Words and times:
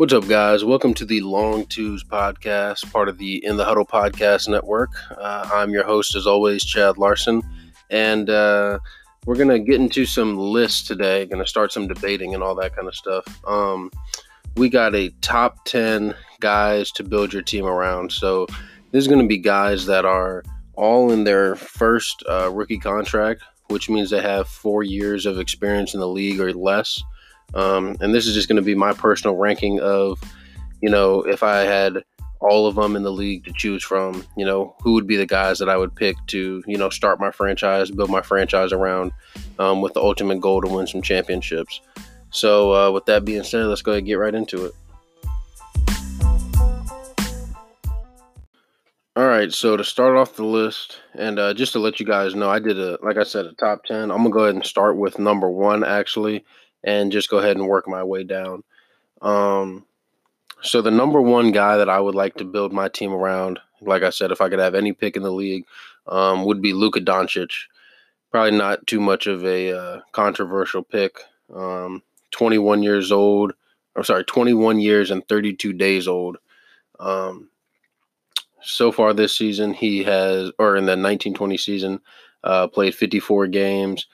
What's 0.00 0.14
up, 0.14 0.26
guys? 0.28 0.64
Welcome 0.64 0.94
to 0.94 1.04
the 1.04 1.20
Long 1.20 1.66
Twos 1.66 2.02
podcast, 2.02 2.90
part 2.90 3.10
of 3.10 3.18
the 3.18 3.44
In 3.44 3.58
the 3.58 3.66
Huddle 3.66 3.84
podcast 3.84 4.48
network. 4.48 4.88
Uh, 5.10 5.46
I'm 5.52 5.72
your 5.72 5.84
host, 5.84 6.14
as 6.14 6.26
always, 6.26 6.64
Chad 6.64 6.96
Larson, 6.96 7.42
and 7.90 8.30
uh, 8.30 8.78
we're 9.26 9.36
gonna 9.36 9.58
get 9.58 9.78
into 9.78 10.06
some 10.06 10.38
lists 10.38 10.88
today. 10.88 11.26
Gonna 11.26 11.46
start 11.46 11.70
some 11.70 11.86
debating 11.86 12.32
and 12.32 12.42
all 12.42 12.54
that 12.54 12.74
kind 12.74 12.88
of 12.88 12.94
stuff. 12.94 13.26
Um, 13.46 13.90
we 14.56 14.70
got 14.70 14.94
a 14.94 15.10
top 15.20 15.66
ten 15.66 16.14
guys 16.40 16.90
to 16.92 17.04
build 17.04 17.34
your 17.34 17.42
team 17.42 17.66
around. 17.66 18.10
So 18.10 18.46
this 18.92 19.02
is 19.04 19.06
gonna 19.06 19.26
be 19.26 19.36
guys 19.36 19.84
that 19.84 20.06
are 20.06 20.42
all 20.76 21.12
in 21.12 21.24
their 21.24 21.56
first 21.56 22.24
uh, 22.26 22.50
rookie 22.50 22.78
contract, 22.78 23.42
which 23.68 23.90
means 23.90 24.08
they 24.08 24.22
have 24.22 24.48
four 24.48 24.82
years 24.82 25.26
of 25.26 25.38
experience 25.38 25.92
in 25.92 26.00
the 26.00 26.08
league 26.08 26.40
or 26.40 26.54
less. 26.54 27.02
Um, 27.54 27.96
and 28.00 28.14
this 28.14 28.26
is 28.26 28.34
just 28.34 28.48
going 28.48 28.56
to 28.56 28.62
be 28.62 28.74
my 28.74 28.92
personal 28.92 29.36
ranking 29.36 29.80
of, 29.80 30.20
you 30.80 30.90
know, 30.90 31.22
if 31.22 31.42
I 31.42 31.60
had 31.60 32.04
all 32.40 32.66
of 32.66 32.74
them 32.74 32.96
in 32.96 33.02
the 33.02 33.12
league 33.12 33.44
to 33.44 33.52
choose 33.52 33.82
from, 33.82 34.24
you 34.36 34.44
know, 34.44 34.74
who 34.80 34.94
would 34.94 35.06
be 35.06 35.16
the 35.16 35.26
guys 35.26 35.58
that 35.58 35.68
I 35.68 35.76
would 35.76 35.94
pick 35.94 36.16
to, 36.28 36.62
you 36.66 36.78
know, 36.78 36.88
start 36.88 37.20
my 37.20 37.30
franchise, 37.30 37.90
build 37.90 38.10
my 38.10 38.22
franchise 38.22 38.72
around 38.72 39.12
um, 39.58 39.82
with 39.82 39.92
the 39.92 40.00
ultimate 40.00 40.40
goal 40.40 40.62
to 40.62 40.68
win 40.68 40.86
some 40.86 41.02
championships. 41.02 41.80
So, 42.30 42.72
uh, 42.72 42.90
with 42.92 43.06
that 43.06 43.24
being 43.24 43.42
said, 43.42 43.66
let's 43.66 43.82
go 43.82 43.92
ahead 43.92 43.98
and 43.98 44.06
get 44.06 44.14
right 44.14 44.34
into 44.34 44.66
it. 44.66 44.74
All 49.16 49.26
right, 49.26 49.52
so 49.52 49.76
to 49.76 49.84
start 49.84 50.16
off 50.16 50.36
the 50.36 50.44
list, 50.44 51.00
and 51.14 51.38
uh, 51.38 51.52
just 51.52 51.72
to 51.72 51.78
let 51.78 52.00
you 52.00 52.06
guys 52.06 52.34
know, 52.34 52.48
I 52.48 52.60
did 52.60 52.78
a, 52.78 52.96
like 53.02 53.18
I 53.18 53.24
said, 53.24 53.44
a 53.44 53.52
top 53.54 53.84
10. 53.84 54.02
I'm 54.02 54.08
going 54.08 54.24
to 54.24 54.30
go 54.30 54.44
ahead 54.44 54.54
and 54.54 54.64
start 54.64 54.96
with 54.96 55.18
number 55.18 55.50
one, 55.50 55.84
actually 55.84 56.44
and 56.82 57.12
just 57.12 57.30
go 57.30 57.38
ahead 57.38 57.56
and 57.56 57.68
work 57.68 57.88
my 57.88 58.02
way 58.02 58.24
down. 58.24 58.62
Um, 59.22 59.86
so 60.62 60.82
the 60.82 60.90
number 60.90 61.20
one 61.20 61.52
guy 61.52 61.76
that 61.76 61.88
I 61.88 62.00
would 62.00 62.14
like 62.14 62.36
to 62.36 62.44
build 62.44 62.72
my 62.72 62.88
team 62.88 63.12
around, 63.12 63.58
like 63.80 64.02
I 64.02 64.10
said, 64.10 64.30
if 64.30 64.40
I 64.40 64.48
could 64.48 64.58
have 64.58 64.74
any 64.74 64.92
pick 64.92 65.16
in 65.16 65.22
the 65.22 65.32
league, 65.32 65.64
um, 66.06 66.44
would 66.44 66.60
be 66.60 66.72
Luka 66.72 67.00
Doncic. 67.00 67.52
Probably 68.30 68.56
not 68.56 68.86
too 68.86 69.00
much 69.00 69.26
of 69.26 69.44
a 69.44 69.72
uh, 69.76 70.00
controversial 70.12 70.82
pick. 70.82 71.20
Um, 71.54 72.02
21 72.30 72.82
years 72.82 73.10
old. 73.10 73.52
I'm 73.96 74.04
sorry, 74.04 74.24
21 74.24 74.78
years 74.78 75.10
and 75.10 75.26
32 75.28 75.72
days 75.72 76.06
old. 76.06 76.36
Um, 76.98 77.50
so 78.62 78.92
far 78.92 79.12
this 79.12 79.36
season, 79.36 79.72
he 79.72 80.04
has, 80.04 80.52
or 80.58 80.76
in 80.76 80.84
the 80.84 80.92
1920 80.92 81.56
season, 81.56 82.00
uh, 82.44 82.68
played 82.68 82.94
54 82.94 83.48
games 83.48 84.06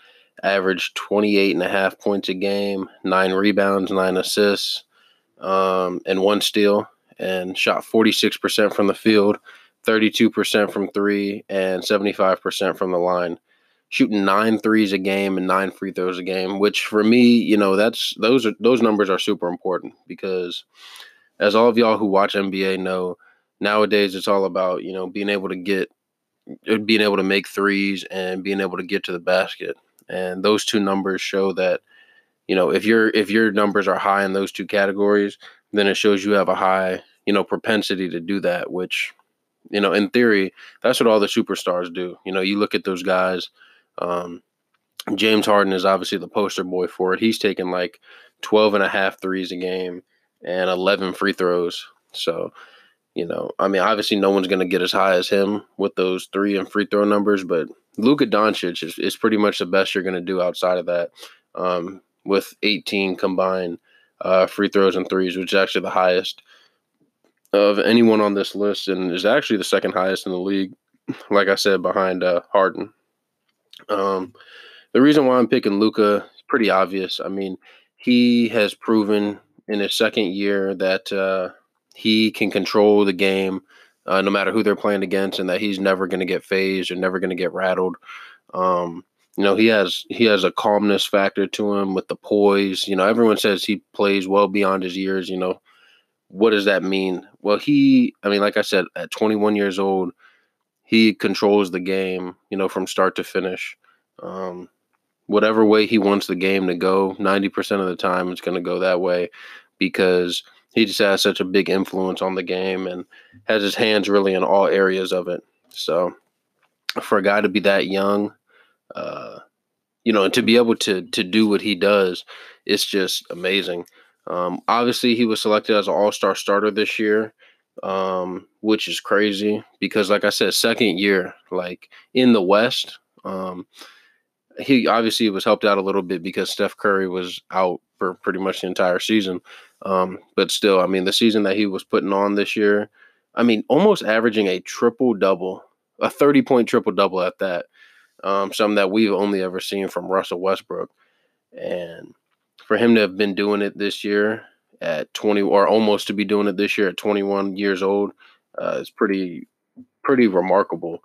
averaged 0.42 0.96
28 0.96 1.54
and 1.54 1.62
a 1.62 1.68
half 1.68 1.98
points 1.98 2.28
a 2.28 2.34
game, 2.34 2.88
nine 3.04 3.32
rebounds, 3.32 3.90
nine 3.90 4.16
assists, 4.16 4.84
um, 5.40 6.00
and 6.06 6.22
one 6.22 6.40
steal, 6.40 6.88
and 7.18 7.56
shot 7.56 7.82
46% 7.82 8.74
from 8.74 8.86
the 8.86 8.94
field, 8.94 9.38
32% 9.86 10.70
from 10.70 10.88
three, 10.88 11.44
and 11.48 11.82
75% 11.82 12.76
from 12.76 12.92
the 12.92 12.98
line. 12.98 13.38
Shooting 13.88 14.24
nine 14.24 14.58
threes 14.58 14.92
a 14.92 14.98
game 14.98 15.38
and 15.38 15.46
nine 15.46 15.70
free 15.70 15.92
throws 15.92 16.18
a 16.18 16.22
game, 16.22 16.58
which 16.58 16.86
for 16.86 17.04
me, 17.04 17.36
you 17.36 17.56
know, 17.56 17.76
that's 17.76 18.14
those 18.18 18.44
are 18.44 18.52
those 18.58 18.82
numbers 18.82 19.08
are 19.08 19.18
super 19.18 19.46
important 19.46 19.94
because 20.08 20.64
as 21.38 21.54
all 21.54 21.68
of 21.68 21.78
y'all 21.78 21.96
who 21.96 22.06
watch 22.06 22.34
NBA 22.34 22.80
know, 22.80 23.16
nowadays 23.60 24.16
it's 24.16 24.26
all 24.26 24.44
about, 24.44 24.82
you 24.82 24.92
know, 24.92 25.06
being 25.06 25.28
able 25.28 25.48
to 25.48 25.54
get 25.54 25.88
being 26.84 27.00
able 27.00 27.16
to 27.16 27.22
make 27.22 27.46
threes 27.46 28.02
and 28.10 28.42
being 28.42 28.60
able 28.60 28.76
to 28.76 28.82
get 28.82 29.04
to 29.04 29.12
the 29.12 29.20
basket 29.20 29.76
and 30.08 30.44
those 30.44 30.64
two 30.64 30.80
numbers 30.80 31.20
show 31.20 31.52
that 31.52 31.80
you 32.46 32.54
know 32.54 32.70
if 32.70 32.84
your 32.84 33.08
if 33.10 33.30
your 33.30 33.52
numbers 33.52 33.88
are 33.88 33.98
high 33.98 34.24
in 34.24 34.32
those 34.32 34.52
two 34.52 34.66
categories 34.66 35.38
then 35.72 35.86
it 35.86 35.96
shows 35.96 36.24
you 36.24 36.32
have 36.32 36.48
a 36.48 36.54
high 36.54 37.02
you 37.26 37.32
know 37.32 37.44
propensity 37.44 38.08
to 38.08 38.20
do 38.20 38.40
that 38.40 38.70
which 38.70 39.12
you 39.70 39.80
know 39.80 39.92
in 39.92 40.08
theory 40.10 40.52
that's 40.82 41.00
what 41.00 41.06
all 41.06 41.20
the 41.20 41.26
superstars 41.26 41.92
do. 41.92 42.16
You 42.24 42.32
know 42.32 42.40
you 42.40 42.58
look 42.58 42.74
at 42.74 42.84
those 42.84 43.02
guys 43.02 43.50
um, 43.98 44.42
james 45.14 45.46
harden 45.46 45.72
is 45.72 45.84
obviously 45.84 46.18
the 46.18 46.28
poster 46.28 46.64
boy 46.64 46.86
for 46.86 47.14
it. 47.14 47.20
He's 47.20 47.38
taking 47.38 47.70
like 47.70 48.00
12 48.42 48.74
and 48.74 48.84
a 48.84 48.88
half 48.88 49.20
threes 49.20 49.52
a 49.52 49.56
game 49.56 50.02
and 50.44 50.70
11 50.70 51.14
free 51.14 51.32
throws. 51.32 51.86
So 52.12 52.52
you 53.16 53.26
know 53.26 53.50
i 53.58 53.66
mean 53.66 53.82
obviously 53.82 54.16
no 54.16 54.30
one's 54.30 54.46
going 54.46 54.60
to 54.60 54.64
get 54.64 54.82
as 54.82 54.92
high 54.92 55.14
as 55.14 55.28
him 55.28 55.62
with 55.76 55.94
those 55.96 56.28
three 56.32 56.56
and 56.56 56.70
free 56.70 56.86
throw 56.86 57.04
numbers 57.04 57.42
but 57.42 57.68
Luka 57.98 58.26
Doncic 58.26 58.82
is, 58.82 58.98
is 58.98 59.16
pretty 59.16 59.36
much 59.36 59.58
the 59.58 59.66
best 59.66 59.94
you're 59.94 60.04
going 60.04 60.14
to 60.14 60.20
do 60.20 60.42
outside 60.42 60.78
of 60.78 60.86
that, 60.86 61.10
um, 61.54 62.02
with 62.24 62.54
18 62.62 63.16
combined 63.16 63.78
uh, 64.20 64.46
free 64.46 64.68
throws 64.68 64.96
and 64.96 65.08
threes, 65.08 65.36
which 65.36 65.52
is 65.52 65.58
actually 65.58 65.82
the 65.82 65.90
highest 65.90 66.42
of 67.52 67.78
anyone 67.78 68.20
on 68.20 68.34
this 68.34 68.54
list, 68.54 68.88
and 68.88 69.12
is 69.12 69.24
actually 69.24 69.56
the 69.56 69.64
second 69.64 69.92
highest 69.92 70.26
in 70.26 70.32
the 70.32 70.38
league. 70.38 70.72
Like 71.30 71.48
I 71.48 71.54
said, 71.54 71.82
behind 71.82 72.24
uh, 72.24 72.40
Harden. 72.52 72.92
Um, 73.88 74.34
the 74.92 75.00
reason 75.00 75.26
why 75.26 75.38
I'm 75.38 75.46
picking 75.46 75.78
Luka 75.78 76.16
is 76.34 76.42
pretty 76.48 76.68
obvious. 76.68 77.20
I 77.24 77.28
mean, 77.28 77.56
he 77.96 78.48
has 78.48 78.74
proven 78.74 79.38
in 79.68 79.78
his 79.78 79.94
second 79.94 80.32
year 80.32 80.74
that 80.74 81.12
uh, 81.12 81.54
he 81.96 82.30
can 82.30 82.50
control 82.50 83.04
the 83.04 83.12
game 83.12 83.62
uh, 84.06 84.22
no 84.22 84.30
matter 84.30 84.52
who 84.52 84.62
they're 84.62 84.76
playing 84.76 85.02
against, 85.02 85.38
and 85.38 85.48
that 85.48 85.60
he's 85.60 85.80
never 85.80 86.06
going 86.06 86.20
to 86.20 86.26
get 86.26 86.44
fazed 86.44 86.90
or 86.90 86.96
never 86.96 87.18
going 87.18 87.30
to 87.30 87.36
get 87.36 87.52
rattled. 87.52 87.96
Um, 88.54 89.04
you 89.36 89.44
know, 89.44 89.56
he 89.56 89.66
has 89.66 90.04
he 90.08 90.24
has 90.24 90.44
a 90.44 90.52
calmness 90.52 91.04
factor 91.04 91.46
to 91.46 91.74
him 91.74 91.94
with 91.94 92.08
the 92.08 92.16
poise. 92.16 92.86
You 92.86 92.96
know, 92.96 93.06
everyone 93.06 93.36
says 93.36 93.64
he 93.64 93.82
plays 93.92 94.28
well 94.28 94.48
beyond 94.48 94.82
his 94.82 94.96
years. 94.96 95.28
You 95.28 95.38
know, 95.38 95.60
what 96.28 96.50
does 96.50 96.66
that 96.66 96.82
mean? 96.82 97.26
Well, 97.40 97.58
he, 97.58 98.14
I 98.22 98.28
mean, 98.28 98.40
like 98.40 98.56
I 98.56 98.62
said, 98.62 98.84
at 98.94 99.10
21 99.10 99.56
years 99.56 99.78
old, 99.78 100.12
he 100.84 101.12
controls 101.14 101.70
the 101.70 101.80
game. 101.80 102.36
You 102.50 102.58
know, 102.58 102.68
from 102.68 102.86
start 102.86 103.16
to 103.16 103.24
finish. 103.24 103.76
Um, 104.22 104.68
whatever 105.26 105.64
way 105.64 105.86
he 105.86 105.98
wants 105.98 106.26
the 106.26 106.36
game 106.36 106.68
to 106.68 106.74
go, 106.74 107.14
90% 107.18 107.80
of 107.80 107.86
the 107.86 107.96
time 107.96 108.30
it's 108.30 108.40
going 108.40 108.54
to 108.54 108.60
go 108.60 108.78
that 108.78 109.00
way 109.00 109.30
because 109.78 110.42
he 110.76 110.84
just 110.84 110.98
has 110.98 111.22
such 111.22 111.40
a 111.40 111.44
big 111.44 111.70
influence 111.70 112.20
on 112.20 112.34
the 112.34 112.42
game 112.42 112.86
and 112.86 113.06
has 113.44 113.62
his 113.62 113.74
hands 113.74 114.10
really 114.10 114.34
in 114.34 114.44
all 114.44 114.66
areas 114.66 115.10
of 115.10 115.26
it. 115.26 115.42
So 115.70 116.14
for 117.00 117.16
a 117.16 117.22
guy 117.22 117.40
to 117.40 117.48
be 117.48 117.60
that 117.60 117.86
young, 117.86 118.34
uh, 118.94 119.38
you 120.04 120.12
know, 120.12 120.24
and 120.24 120.34
to 120.34 120.42
be 120.42 120.56
able 120.56 120.76
to 120.76 121.02
to 121.02 121.24
do 121.24 121.48
what 121.48 121.62
he 121.62 121.74
does, 121.74 122.24
it's 122.66 122.84
just 122.84 123.24
amazing. 123.30 123.86
Um, 124.26 124.60
obviously, 124.68 125.14
he 125.14 125.24
was 125.24 125.40
selected 125.40 125.76
as 125.76 125.88
an 125.88 125.94
All 125.94 126.12
Star 126.12 126.34
starter 126.34 126.70
this 126.70 126.98
year, 126.98 127.32
um, 127.82 128.46
which 128.60 128.86
is 128.86 129.00
crazy 129.00 129.64
because, 129.80 130.10
like 130.10 130.24
I 130.24 130.30
said, 130.30 130.52
second 130.52 130.98
year, 130.98 131.32
like 131.50 131.88
in 132.12 132.34
the 132.34 132.42
West, 132.42 132.98
um, 133.24 133.66
he 134.58 134.86
obviously 134.86 135.30
was 135.30 135.44
helped 135.44 135.64
out 135.64 135.78
a 135.78 135.82
little 135.82 136.02
bit 136.02 136.22
because 136.22 136.50
Steph 136.50 136.76
Curry 136.76 137.08
was 137.08 137.40
out 137.50 137.80
for 137.98 138.14
pretty 138.14 138.40
much 138.40 138.60
the 138.60 138.66
entire 138.66 138.98
season. 138.98 139.40
Um, 139.82 140.18
but 140.34 140.50
still, 140.50 140.80
I 140.80 140.86
mean, 140.86 141.04
the 141.04 141.12
season 141.12 141.42
that 141.44 141.56
he 141.56 141.66
was 141.66 141.84
putting 141.84 142.12
on 142.12 142.34
this 142.34 142.56
year, 142.56 142.88
I 143.34 143.42
mean, 143.42 143.64
almost 143.68 144.02
averaging 144.02 144.46
a 144.46 144.60
triple 144.60 145.14
double, 145.14 145.62
a 146.00 146.08
30 146.10 146.42
point 146.42 146.68
triple 146.68 146.92
double 146.92 147.20
at 147.20 147.38
that. 147.38 147.66
Um, 148.24 148.52
something 148.52 148.76
that 148.76 148.90
we've 148.90 149.12
only 149.12 149.42
ever 149.42 149.60
seen 149.60 149.88
from 149.88 150.06
Russell 150.06 150.40
Westbrook. 150.40 150.90
And 151.52 152.14
for 152.66 152.76
him 152.76 152.94
to 152.94 153.02
have 153.02 153.16
been 153.16 153.34
doing 153.34 153.62
it 153.62 153.76
this 153.76 154.02
year 154.02 154.42
at 154.80 155.12
20 155.14 155.42
or 155.42 155.68
almost 155.68 156.06
to 156.06 156.12
be 156.12 156.24
doing 156.24 156.48
it 156.48 156.56
this 156.56 156.76
year 156.76 156.88
at 156.88 156.96
21 156.96 157.56
years 157.56 157.82
old 157.82 158.12
uh, 158.60 158.78
is 158.80 158.90
pretty, 158.90 159.46
pretty 160.02 160.26
remarkable. 160.26 161.02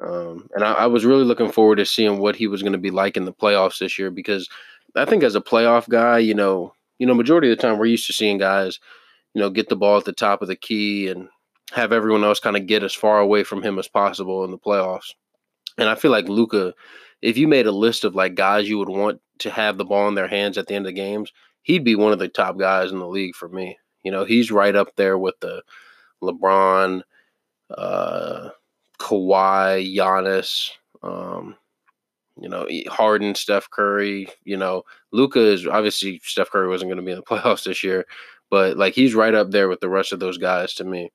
Um, 0.00 0.48
and 0.54 0.62
I, 0.62 0.72
I, 0.72 0.86
was 0.86 1.04
really 1.04 1.24
looking 1.24 1.50
forward 1.50 1.76
to 1.76 1.86
seeing 1.86 2.18
what 2.18 2.36
he 2.36 2.46
was 2.46 2.62
going 2.62 2.72
to 2.72 2.78
be 2.78 2.92
like 2.92 3.16
in 3.16 3.24
the 3.24 3.32
playoffs 3.32 3.80
this 3.80 3.98
year 3.98 4.12
because 4.12 4.48
I 4.94 5.04
think 5.04 5.24
as 5.24 5.34
a 5.34 5.40
playoff 5.40 5.88
guy, 5.88 6.18
you 6.18 6.34
know, 6.34 6.72
you 6.98 7.06
know, 7.06 7.14
majority 7.14 7.50
of 7.50 7.56
the 7.56 7.62
time 7.62 7.78
we're 7.78 7.86
used 7.86 8.06
to 8.06 8.12
seeing 8.12 8.38
guys, 8.38 8.78
you 9.34 9.40
know, 9.40 9.50
get 9.50 9.68
the 9.68 9.76
ball 9.76 9.98
at 9.98 10.04
the 10.04 10.12
top 10.12 10.42
of 10.42 10.48
the 10.48 10.56
key 10.56 11.08
and 11.08 11.28
have 11.72 11.92
everyone 11.92 12.24
else 12.24 12.40
kind 12.40 12.56
of 12.56 12.66
get 12.66 12.82
as 12.82 12.94
far 12.94 13.20
away 13.20 13.44
from 13.44 13.62
him 13.62 13.78
as 13.78 13.88
possible 13.88 14.44
in 14.44 14.50
the 14.50 14.58
playoffs. 14.58 15.14
And 15.76 15.88
I 15.88 15.94
feel 15.94 16.10
like 16.10 16.28
Luka, 16.28 16.74
if 17.22 17.36
you 17.36 17.46
made 17.46 17.66
a 17.66 17.72
list 17.72 18.04
of 18.04 18.14
like 18.14 18.34
guys 18.34 18.68
you 18.68 18.78
would 18.78 18.88
want 18.88 19.20
to 19.40 19.50
have 19.50 19.78
the 19.78 19.84
ball 19.84 20.08
in 20.08 20.14
their 20.14 20.28
hands 20.28 20.58
at 20.58 20.66
the 20.66 20.74
end 20.74 20.86
of 20.86 20.90
the 20.90 21.00
games, 21.00 21.32
he'd 21.62 21.84
be 21.84 21.94
one 21.94 22.12
of 22.12 22.18
the 22.18 22.28
top 22.28 22.58
guys 22.58 22.90
in 22.90 22.98
the 22.98 23.06
league 23.06 23.34
for 23.34 23.48
me. 23.48 23.78
You 24.02 24.10
know, 24.10 24.24
he's 24.24 24.50
right 24.50 24.74
up 24.74 24.96
there 24.96 25.18
with 25.18 25.38
the 25.40 25.62
LeBron, 26.22 27.02
uh, 27.70 28.48
Kawhi, 28.98 29.94
Giannis, 29.94 30.70
um, 31.02 31.56
you 32.40 32.48
know, 32.48 32.66
Harden, 32.88 33.34
Steph 33.34 33.70
Curry, 33.70 34.28
you 34.44 34.56
know, 34.56 34.82
Luka 35.12 35.40
is 35.40 35.66
obviously 35.66 36.20
Steph 36.24 36.50
Curry 36.50 36.68
wasn't 36.68 36.90
going 36.90 36.98
to 36.98 37.04
be 37.04 37.12
in 37.12 37.18
the 37.18 37.22
playoffs 37.24 37.64
this 37.64 37.82
year, 37.82 38.06
but 38.50 38.76
like 38.76 38.94
he's 38.94 39.14
right 39.14 39.34
up 39.34 39.50
there 39.50 39.68
with 39.68 39.80
the 39.80 39.88
rest 39.88 40.12
of 40.12 40.20
those 40.20 40.38
guys 40.38 40.74
to 40.74 40.84
me 40.84 41.10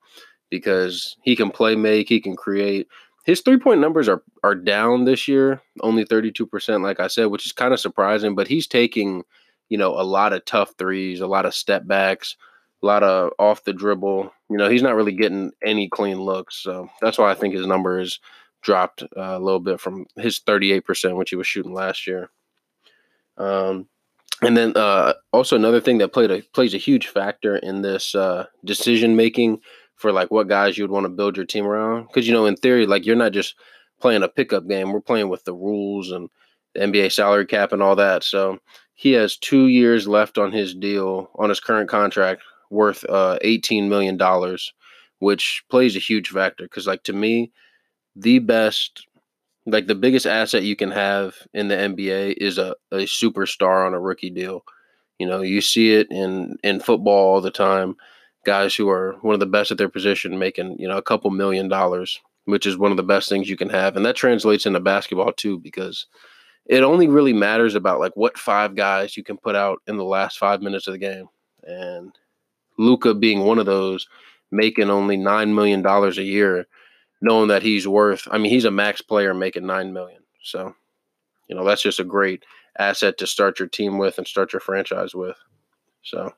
because 0.49 1.17
he 1.23 1.35
can 1.35 1.49
play 1.49 1.75
make, 1.75 2.09
he 2.09 2.19
can 2.19 2.35
create. 2.35 2.87
His 3.25 3.41
three 3.41 3.57
point 3.57 3.79
numbers 3.79 4.09
are 4.09 4.21
are 4.43 4.55
down 4.55 5.05
this 5.05 5.27
year, 5.27 5.61
only 5.81 6.05
32%, 6.05 6.83
like 6.83 6.99
I 6.99 7.07
said, 7.07 7.25
which 7.25 7.45
is 7.45 7.53
kind 7.53 7.73
of 7.73 7.79
surprising, 7.79 8.35
but 8.35 8.47
he's 8.47 8.67
taking, 8.67 9.23
you 9.69 9.77
know, 9.77 9.99
a 9.99 10.03
lot 10.03 10.33
of 10.33 10.43
tough 10.45 10.73
threes, 10.77 11.21
a 11.21 11.27
lot 11.27 11.45
of 11.45 11.55
step 11.55 11.87
backs, 11.87 12.35
a 12.81 12.85
lot 12.85 13.01
of 13.01 13.31
off 13.39 13.63
the 13.63 13.73
dribble. 13.73 14.31
You 14.49 14.57
know, 14.57 14.69
he's 14.69 14.83
not 14.83 14.95
really 14.95 15.13
getting 15.13 15.51
any 15.65 15.87
clean 15.87 16.19
looks. 16.19 16.57
So 16.57 16.89
that's 17.01 17.17
why 17.17 17.31
I 17.31 17.35
think 17.35 17.53
his 17.53 17.65
number 17.65 17.99
is 17.99 18.19
dropped 18.63 19.03
uh, 19.03 19.07
a 19.15 19.39
little 19.39 19.59
bit 19.59 19.79
from 19.79 20.05
his 20.17 20.39
38%, 20.39 21.15
which 21.15 21.29
he 21.29 21.35
was 21.35 21.47
shooting 21.47 21.73
last 21.73 22.07
year. 22.07 22.29
Um, 23.37 23.87
and 24.41 24.57
then 24.57 24.73
uh, 24.75 25.13
also 25.31 25.55
another 25.55 25.79
thing 25.79 25.99
that 25.99 26.13
played 26.13 26.31
a 26.31 26.41
plays 26.53 26.73
a 26.73 26.77
huge 26.77 27.07
factor 27.07 27.57
in 27.57 27.81
this 27.81 28.13
uh, 28.13 28.45
decision 28.65 29.15
making 29.15 29.59
for 29.95 30.11
like 30.11 30.31
what 30.31 30.47
guys 30.47 30.77
you 30.77 30.83
would 30.83 30.91
want 30.91 31.05
to 31.05 31.09
build 31.09 31.37
your 31.37 31.45
team 31.45 31.65
around. 31.65 32.07
Because 32.07 32.27
you 32.27 32.33
know, 32.33 32.45
in 32.45 32.55
theory, 32.55 32.85
like 32.85 33.05
you're 33.05 33.15
not 33.15 33.31
just 33.31 33.55
playing 34.01 34.23
a 34.23 34.27
pickup 34.27 34.67
game; 34.67 34.91
we're 34.91 35.01
playing 35.01 35.29
with 35.29 35.45
the 35.45 35.53
rules 35.53 36.11
and 36.11 36.29
the 36.73 36.81
NBA 36.81 37.11
salary 37.11 37.45
cap 37.45 37.71
and 37.71 37.81
all 37.81 37.95
that. 37.95 38.23
So 38.23 38.59
he 38.95 39.13
has 39.13 39.37
two 39.37 39.67
years 39.67 40.07
left 40.07 40.37
on 40.37 40.51
his 40.51 40.75
deal 40.75 41.31
on 41.35 41.49
his 41.49 41.59
current 41.59 41.89
contract, 41.89 42.41
worth 42.69 43.05
uh, 43.05 43.37
eighteen 43.41 43.87
million 43.87 44.17
dollars, 44.17 44.73
which 45.19 45.63
plays 45.69 45.95
a 45.95 45.99
huge 45.99 46.29
factor. 46.29 46.65
Because 46.65 46.87
like 46.87 47.03
to 47.03 47.13
me, 47.13 47.51
the 48.15 48.39
best 48.39 49.07
like 49.65 49.87
the 49.87 49.95
biggest 49.95 50.25
asset 50.25 50.63
you 50.63 50.75
can 50.75 50.91
have 50.91 51.35
in 51.53 51.67
the 51.69 51.75
NBA 51.75 52.35
is 52.37 52.57
a, 52.57 52.75
a 52.91 53.03
superstar 53.03 53.85
on 53.85 53.93
a 53.93 53.99
rookie 53.99 54.29
deal. 54.29 54.63
You 55.19 55.27
know, 55.27 55.41
you 55.41 55.61
see 55.61 55.93
it 55.93 56.07
in 56.11 56.57
in 56.63 56.79
football 56.79 57.33
all 57.33 57.41
the 57.41 57.51
time. 57.51 57.95
Guys 58.45 58.75
who 58.75 58.89
are 58.89 59.13
one 59.21 59.33
of 59.33 59.39
the 59.39 59.45
best 59.45 59.71
at 59.71 59.77
their 59.77 59.89
position 59.89 60.37
making, 60.37 60.77
you 60.77 60.87
know, 60.87 60.97
a 60.97 61.01
couple 61.01 61.29
million 61.29 61.69
dollars, 61.69 62.19
which 62.45 62.65
is 62.65 62.77
one 62.77 62.91
of 62.91 62.97
the 62.97 63.03
best 63.03 63.29
things 63.29 63.49
you 63.49 63.55
can 63.55 63.69
have. 63.69 63.95
And 63.95 64.05
that 64.05 64.17
translates 64.17 64.65
into 64.65 64.81
basketball 64.81 65.31
too, 65.31 65.59
because 65.59 66.07
it 66.65 66.83
only 66.83 67.07
really 67.07 67.33
matters 67.33 67.75
about 67.75 67.99
like 67.99 68.15
what 68.15 68.37
five 68.37 68.75
guys 68.75 69.15
you 69.15 69.23
can 69.23 69.37
put 69.37 69.55
out 69.55 69.81
in 69.87 69.95
the 69.95 70.03
last 70.03 70.37
five 70.37 70.61
minutes 70.61 70.87
of 70.87 70.93
the 70.93 70.97
game. 70.97 71.27
And 71.63 72.11
Luka 72.77 73.13
being 73.13 73.41
one 73.41 73.59
of 73.59 73.65
those, 73.65 74.07
making 74.51 74.89
only 74.89 75.15
nine 75.15 75.55
million 75.55 75.81
dollars 75.81 76.17
a 76.17 76.23
year 76.23 76.67
knowing 77.23 77.47
that 77.47 77.63
he's 77.63 77.87
worth. 77.87 78.27
I 78.29 78.37
mean, 78.37 78.51
he's 78.51 78.65
a 78.65 78.71
max 78.71 79.01
player 79.01 79.33
making 79.33 79.65
nine 79.65 79.93
million. 79.93 80.21
So, 80.43 80.75
you 81.47 81.55
know, 81.55 81.63
that's 81.63 81.81
just 81.81 82.01
a 82.01 82.03
great 82.03 82.43
asset 82.77 83.17
to 83.17 83.25
start 83.25 83.59
your 83.59 83.69
team 83.69 83.97
with 83.97 84.17
and 84.17 84.27
start 84.27 84.51
your 84.51 84.59
franchise 84.59 85.15
with. 85.15 85.37
So, 86.03 86.33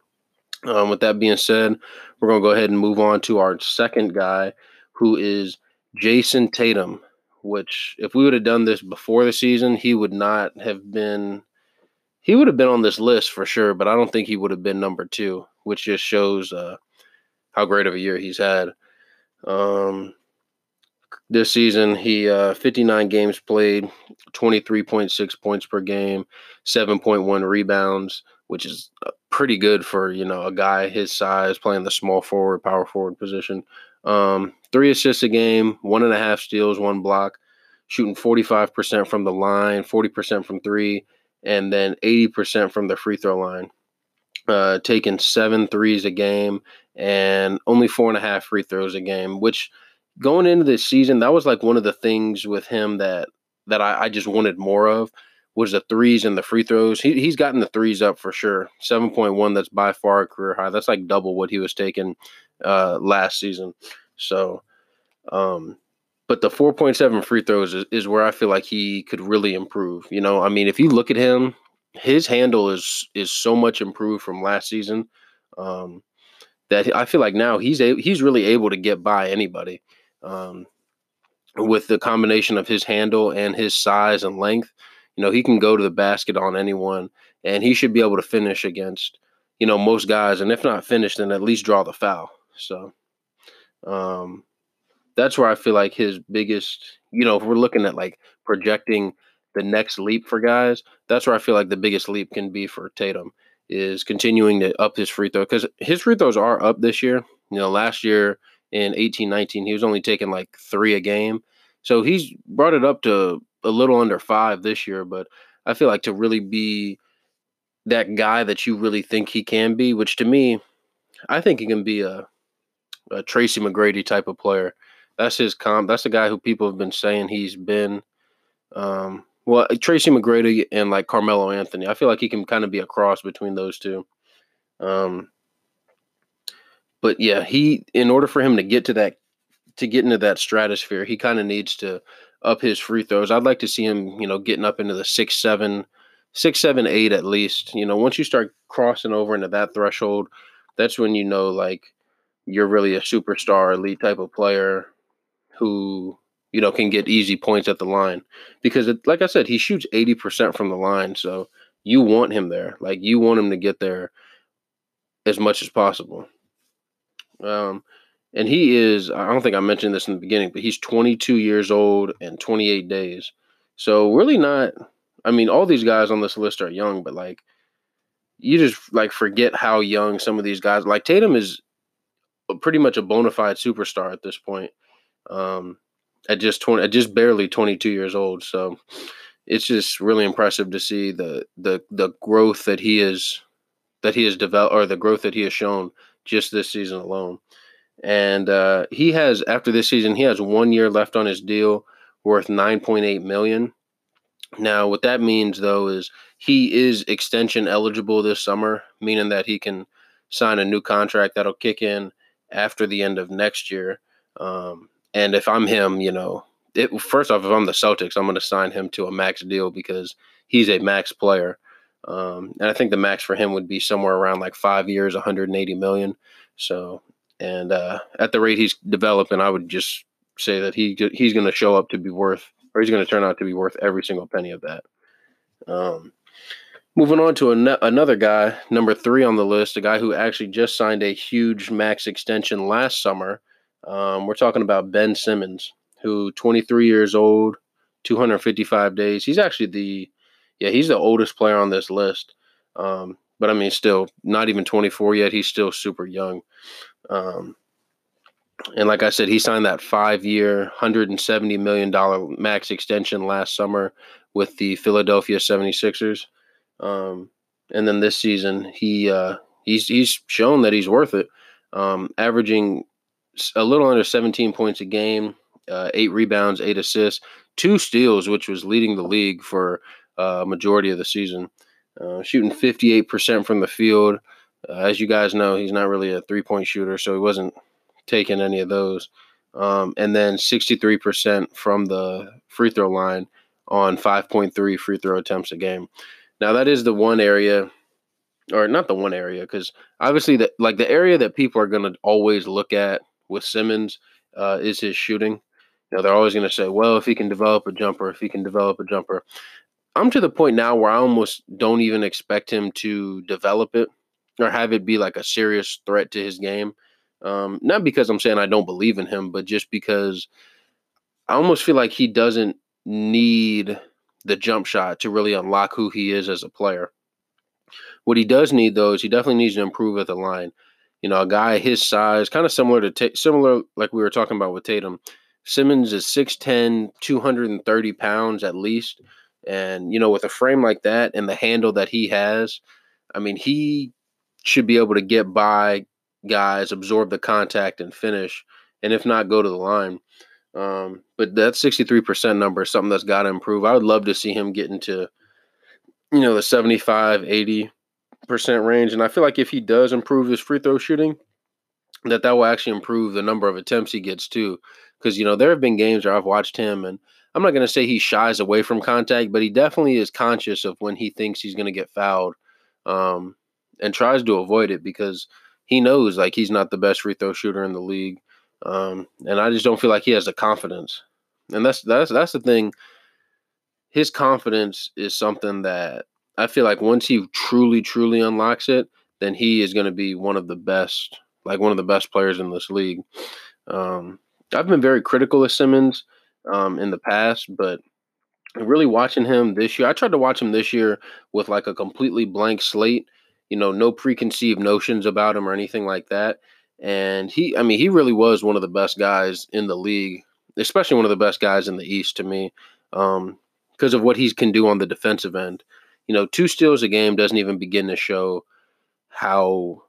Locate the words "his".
30.87-31.11, 71.93-72.27, 82.67-82.83, 83.55-83.73, 95.93-96.19, 104.97-105.09, 105.77-106.01, 125.37-125.55, 142.61-142.79, 201.25-201.41, 304.81-304.97, 316.23-316.39, 331.57-331.85, 360.27-360.39, 383.89-384.09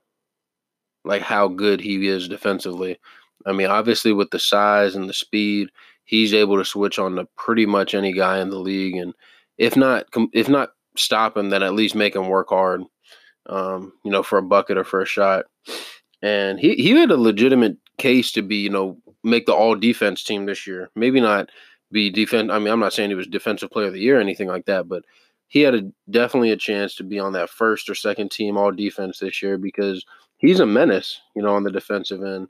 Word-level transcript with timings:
like, 1.05 1.23
how 1.23 1.49
good 1.49 1.81
he 1.81 2.07
is 2.09 2.29
defensively. 2.29 2.99
I 3.45 3.53
mean, 3.53 3.69
obviously 3.69 4.13
with 4.13 4.31
the 4.31 4.39
size 4.39 4.97
and 4.97 5.09
the 5.09 5.13
speed, 5.13 5.69
he's 6.07 6.33
able 6.33 6.57
to 6.57 6.65
switch 6.65 6.99
on 6.99 7.17
to 7.17 7.29
pretty 7.37 7.67
much 7.67 7.95
any 7.95 8.13
guy 8.13 8.41
in 8.41 8.51
the 8.51 8.59
league, 8.59 8.97
and 8.97 9.13
if 9.59 9.77
not, 9.77 10.07
if 10.33 10.49
not 10.49 10.71
stop 10.97 11.37
him, 11.37 11.51
then 11.51 11.63
at 11.63 11.75
least 11.75 11.95
make 11.95 12.17
him 12.17 12.29
work 12.29 12.49
hard. 12.49 12.83
Um, 13.49 13.93
you 14.05 14.11
know, 14.11 14.25
for 14.25 14.39
a 14.39 14.43
bucket 14.43 14.77
or 14.77 14.83
for 14.83 15.01
a 15.01 15.07
shot 15.07 15.45
and 16.23 16.59
he 16.59 16.75
he 16.75 16.91
had 16.91 17.11
a 17.11 17.17
legitimate 17.17 17.77
case 17.99 18.33
to 18.33 18.43
be 18.43 18.57
you 18.57 18.71
know 18.71 18.99
make 19.23 19.47
the 19.47 19.55
all 19.55 19.75
defense 19.75 20.23
team 20.23 20.47
this 20.47 20.67
year. 20.67 20.91
Maybe 20.95 21.21
not 21.21 21.51
be 21.93 22.11
defense. 22.11 22.51
I 22.51 22.59
mean, 22.59 22.69
I'm 22.69 22.81
not 22.81 22.93
saying 22.93 23.11
he 23.11 23.17
was 23.17 23.27
defensive 23.27 23.71
player 23.71 23.87
of 23.87 23.93
the 23.93 24.01
year 24.01 24.19
or 24.19 24.21
anything 24.21 24.49
like 24.49 24.67
that, 24.67 24.89
but 24.89 25.05
he 25.49 25.61
had 25.61 25.75
a 25.75 25.83
definitely 26.11 26.51
a 26.51 26.57
chance 26.57 26.95
to 26.97 27.05
be 27.05 27.19
on 27.19 27.33
that 27.33 27.51
first 27.51 27.89
or 27.89 27.95
second 27.95 28.31
team 28.31 28.57
all 28.57 28.73
defense 28.73 29.19
this 29.19 29.43
year 29.43 29.59
because 29.59 30.05
he's 30.39 30.61
a 30.61 30.67
menace, 30.67 31.21
you 31.35 31.43
know, 31.43 31.55
on 31.55 31.63
the 31.63 31.71
defensive 31.71 32.23
end. 32.23 32.49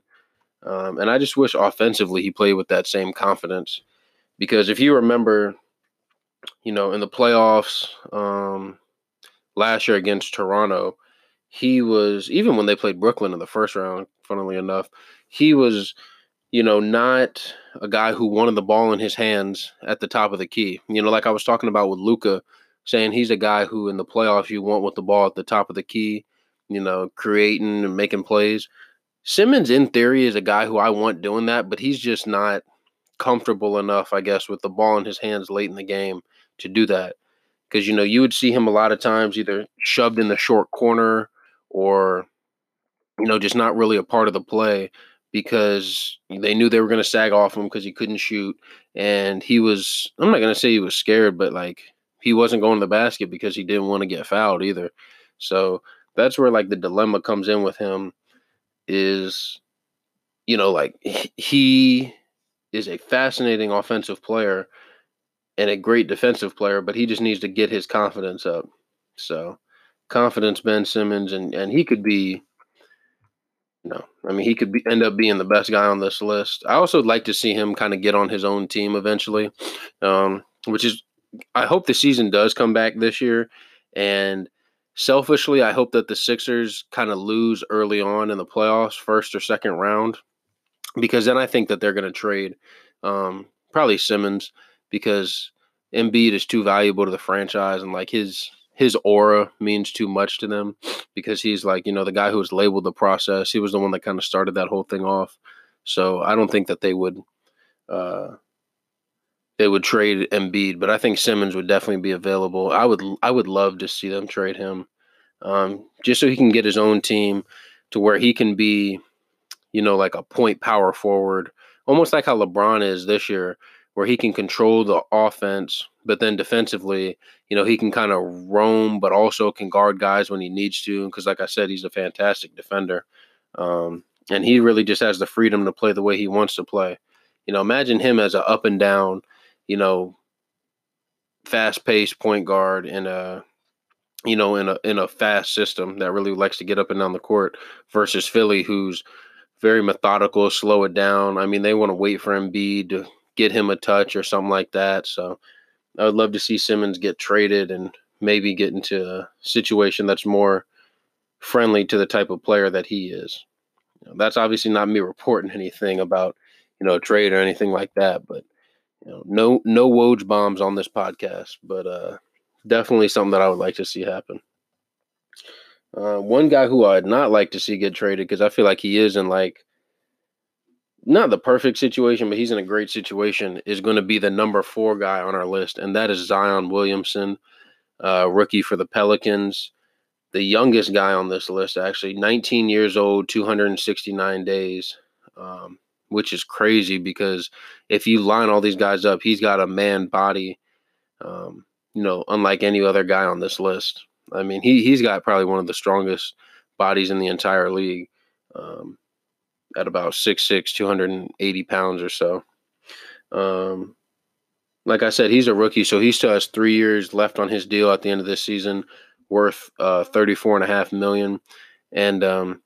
Um, 0.63 0.97
and 0.99 1.09
I 1.09 1.17
just 1.17 1.37
wish 1.37 1.53
offensively 1.53 2.21
he 2.21 2.31
played 2.31 2.53
with 2.53 2.67
that 2.69 2.87
same 2.87 3.13
confidence 3.13 3.81
because 4.39 4.69
if 4.69 4.79
you 4.79 4.95
remember, 4.95 5.55
you 6.63 6.71
know, 6.71 6.91
in 6.91 6.99
the 6.99 7.07
playoffs 7.07 7.87
um, 8.11 8.79
last 9.55 9.87
year 9.87 9.97
against 9.97 10.33
Toronto, 10.33 10.97
he 11.49 11.81
was 11.81 12.29
even 12.29 12.57
when 12.57 12.65
they 12.65 12.75
played 12.75 12.99
Brooklyn 12.99 13.33
in 13.33 13.39
the 13.39 13.47
first 13.47 13.75
round, 13.75 14.07
funnily 14.23 14.57
enough, 14.57 14.89
he 15.29 15.53
was, 15.53 15.95
you 16.51 16.63
know, 16.63 16.79
not 16.79 17.53
a 17.81 17.87
guy 17.87 18.13
who 18.13 18.27
wanted 18.27 18.55
the 18.55 18.61
ball 18.61 18.93
in 18.93 18.99
his 18.99 19.15
hands 19.15 19.71
at 19.85 19.99
the 19.99 20.07
top 20.07 20.33
of 20.33 20.39
the 20.39 20.47
key. 20.47 20.81
You 20.87 21.01
know, 21.01 21.09
like 21.09 21.25
I 21.25 21.31
was 21.31 21.43
talking 21.43 21.69
about 21.69 21.89
with 21.89 21.99
Luka, 21.99 22.41
saying 22.85 23.11
he's 23.11 23.31
a 23.31 23.37
guy 23.37 23.65
who 23.65 23.89
in 23.89 23.97
the 23.97 24.05
playoffs 24.05 24.49
you 24.49 24.61
want 24.61 24.83
with 24.83 24.95
the 24.95 25.01
ball 25.01 25.27
at 25.27 25.35
the 25.35 25.43
top 25.43 25.69
of 25.69 25.75
the 25.75 25.83
key, 25.83 26.25
you 26.69 26.81
know, 26.81 27.09
creating 27.15 27.83
and 27.83 27.97
making 27.97 28.23
plays. 28.23 28.67
Simmons, 29.27 29.69
in 29.69 29.87
theory, 29.87 30.25
is 30.25 30.35
a 30.35 30.41
guy 30.41 30.65
who 30.65 30.77
I 30.77 30.89
want 30.89 31.21
doing 31.21 31.47
that, 31.47 31.69
but 31.69 31.79
he's 31.79 31.99
just 31.99 32.27
not 32.27 32.63
comfortable 33.19 33.77
enough, 33.77 34.13
I 34.13 34.21
guess, 34.21 34.47
with 34.47 34.61
the 34.61 34.69
ball 34.69 34.97
in 34.97 35.03
his 35.03 35.17
hands 35.17 35.49
late 35.49 35.69
in 35.69 35.75
the 35.75 35.83
game 35.83 36.21
to 36.59 36.69
do 36.69 36.85
that. 36.85 37.17
Because, 37.69 37.89
you 37.89 37.93
know, 37.93 38.03
you 38.03 38.21
would 38.21 38.33
see 38.33 38.53
him 38.53 38.67
a 38.67 38.71
lot 38.71 38.93
of 38.93 39.01
times 39.01 39.37
either 39.37 39.67
shoved 39.79 40.17
in 40.17 40.29
the 40.29 40.37
short 40.37 40.71
corner 40.71 41.29
or 41.69 42.25
you 43.19 43.25
know 43.25 43.37
just 43.37 43.55
not 43.55 43.75
really 43.75 43.97
a 43.97 44.03
part 44.03 44.29
of 44.29 44.33
the 44.33 44.39
play 44.39 44.89
because 45.33 46.17
they 46.29 46.53
knew 46.53 46.69
they 46.69 46.79
were 46.79 46.87
going 46.87 46.97
to 46.97 47.03
sag 47.03 47.33
off 47.33 47.57
him 47.57 47.63
because 47.65 47.83
he 47.83 47.91
couldn't 47.91 48.17
shoot. 48.17 48.55
And 48.95 49.43
he 49.43 49.59
was 49.59 50.09
i'm 50.19 50.31
not 50.31 50.39
going 50.39 50.53
to 50.53 50.59
say 50.59 50.71
he 50.71 50.79
was 50.79 50.95
scared 50.95 51.37
but 51.37 51.51
like 51.51 51.81
he 52.21 52.31
wasn't 52.33 52.61
going 52.61 52.79
to 52.79 52.85
the 52.85 52.87
basket 52.87 53.29
because 53.29 53.57
he 53.57 53.65
didn't 53.65 53.87
want 53.87 54.01
to 54.03 54.07
get 54.07 54.25
fouled 54.25 54.63
either. 54.63 54.89
So 55.37 55.81
that's 56.15 56.37
where 56.39 56.49
like 56.49 56.69
the 56.69 56.77
dilemma 56.77 57.21
comes 57.21 57.49
in 57.49 57.61
with 57.63 57.75
him 57.75 58.13
is 58.87 59.59
you 60.45 60.57
know 60.57 60.71
like 60.71 60.95
he 61.37 62.13
is 62.73 62.87
a 62.87 62.97
fascinating 62.97 63.71
offensive 63.71 64.21
player 64.21 64.67
and 65.57 65.69
a 65.69 65.77
great 65.77 66.07
defensive 66.07 66.55
player 66.55 66.81
but 66.81 66.95
he 66.95 67.05
just 67.05 67.21
needs 67.21 67.39
to 67.39 67.47
get 67.47 67.69
his 67.69 67.87
confidence 67.87 68.45
up 68.45 68.67
So 69.17 69.59
confidence 70.09 70.61
Ben 70.61 70.85
Simmons 70.85 71.33
and 71.33 71.53
and 71.55 71.71
he 71.71 71.83
could 71.85 72.03
be 72.03 72.43
no, 73.83 74.03
I 74.27 74.33
mean 74.33 74.45
he 74.45 74.55
could 74.55 74.71
be, 74.71 74.83
end 74.89 75.03
up 75.03 75.15
being 75.15 75.37
the 75.37 75.45
best 75.45 75.71
guy 75.71 75.85
on 75.85 75.99
this 75.99 76.21
list. 76.21 76.63
I 76.67 76.73
also 76.73 76.97
would 76.99 77.05
like 77.05 77.25
to 77.25 77.33
see 77.33 77.53
him 77.53 77.75
kind 77.75 77.93
of 77.93 78.01
get 78.01 78.15
on 78.15 78.29
his 78.29 78.43
own 78.43 78.67
team 78.67 78.95
eventually, 78.95 79.49
um, 80.01 80.43
which 80.65 80.83
is 80.83 81.03
I 81.55 81.65
hope 81.65 81.85
the 81.85 81.93
season 81.93 82.29
does 82.29 82.53
come 82.53 82.73
back 82.73 82.95
this 82.97 83.21
year. 83.21 83.49
And 83.95 84.49
selfishly, 84.97 85.61
I 85.61 85.71
hope 85.71 85.93
that 85.93 86.07
the 86.07 86.15
Sixers 86.15 86.85
kind 86.91 87.11
of 87.11 87.19
lose 87.19 87.63
early 87.69 88.01
on 88.01 88.29
in 88.29 88.37
the 88.37 88.45
playoffs, 88.45 88.99
first 88.99 89.33
or 89.35 89.39
second 89.39 89.73
round, 89.73 90.17
because 90.99 91.25
then 91.25 91.37
I 91.37 91.45
think 91.47 91.69
that 91.69 91.79
they're 91.79 91.93
going 91.93 92.03
to 92.03 92.11
trade 92.11 92.55
um, 93.03 93.45
probably 93.71 93.97
Simmons 93.97 94.51
because 94.89 95.51
Embiid 95.93 96.33
is 96.33 96.45
too 96.45 96.63
valuable 96.63 97.05
to 97.05 97.11
the 97.11 97.17
franchise 97.17 97.81
and 97.81 97.93
like 97.93 98.09
his 98.09 98.51
his 98.73 98.95
aura 99.03 99.51
means 99.59 99.91
too 99.91 100.07
much 100.07 100.37
to 100.37 100.45
them 100.45 100.75
because 101.15 101.41
he's 101.41 101.65
like, 101.65 101.87
you 101.87 101.91
know, 101.91 102.03
the 102.03 102.11
guy 102.11 102.29
who 102.29 102.37
was 102.37 102.51
labeled 102.51 102.83
the 102.83 102.91
process. 102.91 103.51
He 103.51 103.57
was 103.57 103.71
the 103.71 103.79
one 103.79 103.89
that 103.91 104.03
kind 104.03 104.19
of 104.19 104.23
started 104.23 104.53
that 104.53 104.67
whole 104.67 104.83
thing 104.83 105.03
off. 105.03 105.39
So 105.83 106.21
I 106.21 106.35
don't 106.35 106.51
think 106.51 106.67
that 106.67 106.81
they 106.81 106.93
would 106.93 107.19
uh 107.89 108.35
they 109.57 109.67
would 109.67 109.83
trade 109.83 110.27
Embiid, 110.31 110.79
but 110.79 110.89
I 110.89 110.97
think 110.97 111.17
Simmons 111.17 111.55
would 111.55 111.67
definitely 111.67 112.01
be 112.01 112.11
available. 112.11 112.71
I 112.71 112.85
would 112.85 113.01
I 113.23 113.31
would 113.31 113.47
love 113.47 113.79
to 113.79 113.87
see 113.87 114.09
them 114.09 114.27
trade 114.27 114.55
him. 114.55 114.87
Um, 115.41 115.87
just 116.03 116.19
so 116.19 116.27
he 116.27 116.35
can 116.35 116.49
get 116.49 116.65
his 116.65 116.77
own 116.77 117.01
team 117.01 117.43
to 117.91 117.99
where 117.99 118.17
he 118.17 118.33
can 118.33 118.55
be, 118.55 118.99
you 119.71 119.81
know, 119.81 119.95
like 119.95 120.15
a 120.15 120.23
point 120.23 120.61
power 120.61 120.93
forward, 120.93 121.51
almost 121.85 122.13
like 122.13 122.25
how 122.25 122.37
LeBron 122.37 122.81
is 122.81 123.05
this 123.05 123.29
year, 123.29 123.57
where 123.93 124.07
he 124.07 124.17
can 124.17 124.33
control 124.33 124.83
the 124.83 125.01
offense, 125.11 125.87
but 126.05 126.19
then 126.19 126.35
defensively, 126.35 127.17
you 127.49 127.55
know, 127.55 127.63
he 127.63 127.77
can 127.77 127.91
kind 127.91 128.11
of 128.11 128.23
roam, 128.47 128.99
but 128.99 129.11
also 129.11 129.51
can 129.51 129.69
guard 129.69 129.99
guys 129.99 130.29
when 130.29 130.41
he 130.41 130.49
needs 130.49 130.81
to. 130.83 131.05
Because, 131.05 131.25
like 131.25 131.39
I 131.39 131.45
said, 131.45 131.69
he's 131.69 131.83
a 131.83 131.89
fantastic 131.89 132.55
defender, 132.55 133.05
um, 133.55 134.03
and 134.29 134.43
he 134.43 134.59
really 134.59 134.83
just 134.83 135.01
has 135.01 135.19
the 135.19 135.25
freedom 135.25 135.65
to 135.65 135.71
play 135.71 135.93
the 135.93 136.03
way 136.03 136.17
he 136.17 136.27
wants 136.27 136.55
to 136.55 136.63
play. 136.63 136.97
You 137.45 137.53
know, 137.53 137.61
imagine 137.61 137.99
him 137.99 138.19
as 138.19 138.35
a 138.35 138.47
up 138.47 138.65
and 138.65 138.79
down, 138.79 139.21
you 139.67 139.77
know, 139.77 140.17
fast 141.45 141.85
paced 141.85 142.19
point 142.19 142.45
guard 142.45 142.85
in 142.85 143.07
a 143.07 143.43
you 144.25 144.35
know, 144.35 144.55
in 144.55 144.69
a 144.69 144.77
in 144.83 144.97
a 144.99 145.07
fast 145.07 145.53
system 145.53 145.99
that 145.99 146.11
really 146.11 146.31
likes 146.31 146.57
to 146.57 146.65
get 146.65 146.79
up 146.79 146.91
and 146.91 146.99
down 146.99 147.13
the 147.13 147.19
court 147.19 147.57
versus 147.91 148.27
Philly, 148.27 148.63
who's 148.63 149.03
very 149.61 149.81
methodical, 149.81 150.49
slow 150.49 150.83
it 150.83 150.93
down. 150.93 151.37
I 151.37 151.45
mean, 151.45 151.61
they 151.61 151.73
want 151.73 151.89
to 151.89 151.95
wait 151.95 152.21
for 152.21 152.39
Embiid 152.39 152.89
to 152.89 153.05
get 153.35 153.51
him 153.51 153.69
a 153.69 153.75
touch 153.75 154.15
or 154.15 154.23
something 154.23 154.49
like 154.49 154.71
that. 154.71 155.07
So 155.07 155.39
I 155.97 156.05
would 156.05 156.15
love 156.15 156.31
to 156.33 156.39
see 156.39 156.57
Simmons 156.57 156.97
get 156.97 157.19
traded 157.19 157.71
and 157.71 157.95
maybe 158.19 158.53
get 158.53 158.73
into 158.73 159.03
a 159.03 159.29
situation 159.39 160.05
that's 160.05 160.25
more 160.25 160.65
friendly 161.39 161.85
to 161.85 161.97
the 161.97 162.05
type 162.05 162.29
of 162.29 162.43
player 162.43 162.69
that 162.69 162.87
he 162.87 163.07
is. 163.07 163.45
You 164.01 164.09
know, 164.09 164.17
that's 164.17 164.37
obviously 164.37 164.71
not 164.71 164.89
me 164.89 164.99
reporting 164.99 165.51
anything 165.55 165.99
about, 165.99 166.35
you 166.79 166.87
know, 166.87 166.95
a 166.95 166.99
trade 166.99 167.33
or 167.33 167.37
anything 167.37 167.71
like 167.71 167.91
that, 167.95 168.27
but 168.27 168.43
know, 169.11 169.23
no 169.25 169.61
no 169.65 169.89
Woj 169.89 170.27
bombs 170.27 170.61
on 170.61 170.75
this 170.75 170.87
podcast, 170.87 171.57
but 171.63 171.87
uh 171.87 172.17
definitely 172.65 173.07
something 173.07 173.31
that 173.31 173.41
I 173.41 173.49
would 173.49 173.59
like 173.59 173.75
to 173.75 173.85
see 173.85 174.01
happen. 174.01 174.39
Uh, 175.95 176.17
one 176.17 176.49
guy 176.49 176.67
who 176.67 176.85
I'd 176.85 177.05
not 177.05 177.31
like 177.31 177.51
to 177.51 177.59
see 177.59 177.77
get 177.77 177.95
traded 177.95 178.27
because 178.27 178.41
I 178.41 178.49
feel 178.49 178.65
like 178.65 178.81
he 178.81 178.97
is 178.97 179.15
in 179.15 179.29
like 179.29 179.63
not 181.05 181.29
the 181.29 181.37
perfect 181.37 181.77
situation, 181.77 182.27
but 182.27 182.37
he's 182.37 182.51
in 182.51 182.57
a 182.57 182.63
great 182.63 182.89
situation, 182.89 183.61
is 183.65 183.79
going 183.79 183.95
to 183.95 184.01
be 184.01 184.19
the 184.19 184.29
number 184.29 184.61
four 184.61 184.97
guy 184.97 185.21
on 185.21 185.35
our 185.35 185.45
list, 185.45 185.79
and 185.79 185.95
that 185.95 186.11
is 186.11 186.27
Zion 186.27 186.69
Williamson, 186.69 187.37
uh, 188.03 188.27
rookie 188.29 188.61
for 188.61 188.75
the 188.75 188.85
Pelicans. 188.85 189.71
The 190.33 190.41
youngest 190.41 190.93
guy 190.93 191.13
on 191.13 191.29
this 191.29 191.49
list, 191.49 191.77
actually, 191.77 192.13
19 192.13 192.67
years 192.67 192.97
old, 192.97 193.29
269 193.29 194.43
days, 194.43 194.97
um, 195.37 195.79
which 196.09 196.33
is 196.33 196.43
crazy 196.43 196.97
because 196.97 197.49
if 197.89 198.07
you 198.07 198.21
line 198.21 198.49
all 198.49 198.61
these 198.61 198.75
guys 198.75 199.05
up, 199.05 199.21
he's 199.21 199.41
got 199.41 199.59
a 199.59 199.67
man 199.67 200.07
body, 200.07 200.59
um, 201.21 201.65
you 201.93 202.03
know, 202.03 202.23
unlike 202.27 202.63
any 202.63 202.81
other 202.81 203.03
guy 203.03 203.23
on 203.23 203.39
this 203.39 203.59
list. 203.59 204.05
I 204.33 204.43
mean, 204.43 204.61
he, 204.61 204.83
he's 204.83 205.01
got 205.01 205.23
probably 205.23 205.45
one 205.45 205.59
of 205.59 205.67
the 205.67 205.73
strongest 205.73 206.35
bodies 206.77 207.11
in 207.11 207.19
the 207.19 207.27
entire 207.27 207.71
league. 207.71 208.09
Um, 208.55 208.97
at 209.75 209.87
about 209.87 210.13
6'6, 210.13 210.73
280 210.73 211.63
pounds 211.63 212.01
or 212.01 212.09
so. 212.09 212.43
Um, 213.31 213.95
like 214.85 215.03
I 215.03 215.09
said, 215.09 215.31
he's 215.31 215.47
a 215.47 215.53
rookie, 215.53 215.83
so 215.83 215.99
he 215.99 216.11
still 216.11 216.31
has 216.31 216.45
three 216.45 216.73
years 216.73 217.13
left 217.13 217.39
on 217.39 217.49
his 217.49 217.65
deal 217.65 217.91
at 217.91 218.01
the 218.01 218.09
end 218.09 218.21
of 218.21 218.27
this 218.27 218.43
season, 218.43 218.85
worth 219.29 219.69
uh, 219.79 220.05
34 220.05 220.55
and 220.57 220.63
a 220.63 220.67
half 220.67 220.91
million. 220.91 221.39
And 221.91 222.23
um, 222.23 222.61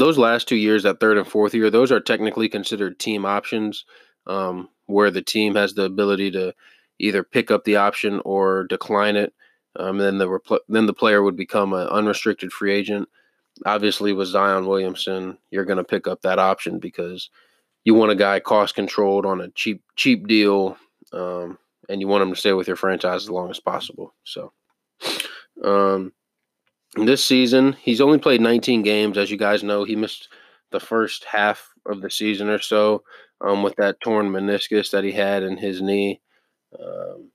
those 0.00 0.18
last 0.18 0.48
two 0.48 0.56
years, 0.56 0.82
that 0.82 1.00
third 1.00 1.18
and 1.18 1.26
fourth 1.26 1.54
year, 1.54 1.70
those 1.70 1.92
are 1.92 2.00
technically 2.00 2.48
considered 2.48 2.98
team 2.98 3.24
options, 3.24 3.84
um, 4.26 4.68
where 4.86 5.10
the 5.10 5.22
team 5.22 5.54
has 5.54 5.74
the 5.74 5.84
ability 5.84 6.30
to 6.32 6.54
either 6.98 7.22
pick 7.22 7.50
up 7.50 7.64
the 7.64 7.76
option 7.76 8.20
or 8.24 8.64
decline 8.64 9.16
it. 9.16 9.34
Um, 9.76 9.98
then 9.98 10.18
the 10.18 10.26
repl- 10.26 10.60
then 10.68 10.86
the 10.86 10.92
player 10.92 11.22
would 11.22 11.36
become 11.36 11.72
an 11.72 11.88
unrestricted 11.88 12.52
free 12.52 12.72
agent 12.72 13.08
obviously 13.66 14.12
with 14.12 14.28
Zion 14.28 14.66
Williamson, 14.66 15.38
you're 15.50 15.64
going 15.64 15.78
to 15.78 15.84
pick 15.84 16.06
up 16.06 16.22
that 16.22 16.38
option 16.38 16.78
because 16.78 17.30
you 17.84 17.94
want 17.94 18.12
a 18.12 18.16
guy 18.16 18.40
cost 18.40 18.74
controlled 18.74 19.26
on 19.26 19.40
a 19.40 19.50
cheap 19.50 19.82
cheap 19.96 20.26
deal, 20.26 20.76
um, 21.12 21.58
and 21.88 22.00
you 22.00 22.08
want 22.08 22.22
him 22.22 22.32
to 22.32 22.38
stay 22.40 22.52
with 22.52 22.66
your 22.66 22.76
franchise 22.76 23.22
as 23.22 23.30
long 23.30 23.50
as 23.50 23.60
possible. 23.60 24.14
So, 24.24 24.52
um, 25.64 26.12
this 26.96 27.24
season 27.24 27.74
he's 27.80 28.00
only 28.00 28.18
played 28.18 28.40
19 28.40 28.82
games, 28.82 29.16
as 29.18 29.30
you 29.30 29.36
guys 29.36 29.62
know. 29.62 29.84
He 29.84 29.96
missed 29.96 30.28
the 30.70 30.80
first 30.80 31.24
half 31.24 31.70
of 31.86 32.00
the 32.00 32.10
season 32.10 32.48
or 32.48 32.60
so 32.60 33.02
um, 33.40 33.62
with 33.62 33.76
that 33.76 34.00
torn 34.00 34.30
meniscus 34.30 34.90
that 34.90 35.04
he 35.04 35.12
had 35.12 35.42
in 35.42 35.56
his 35.56 35.82
knee, 35.82 36.20
um, 36.78 37.30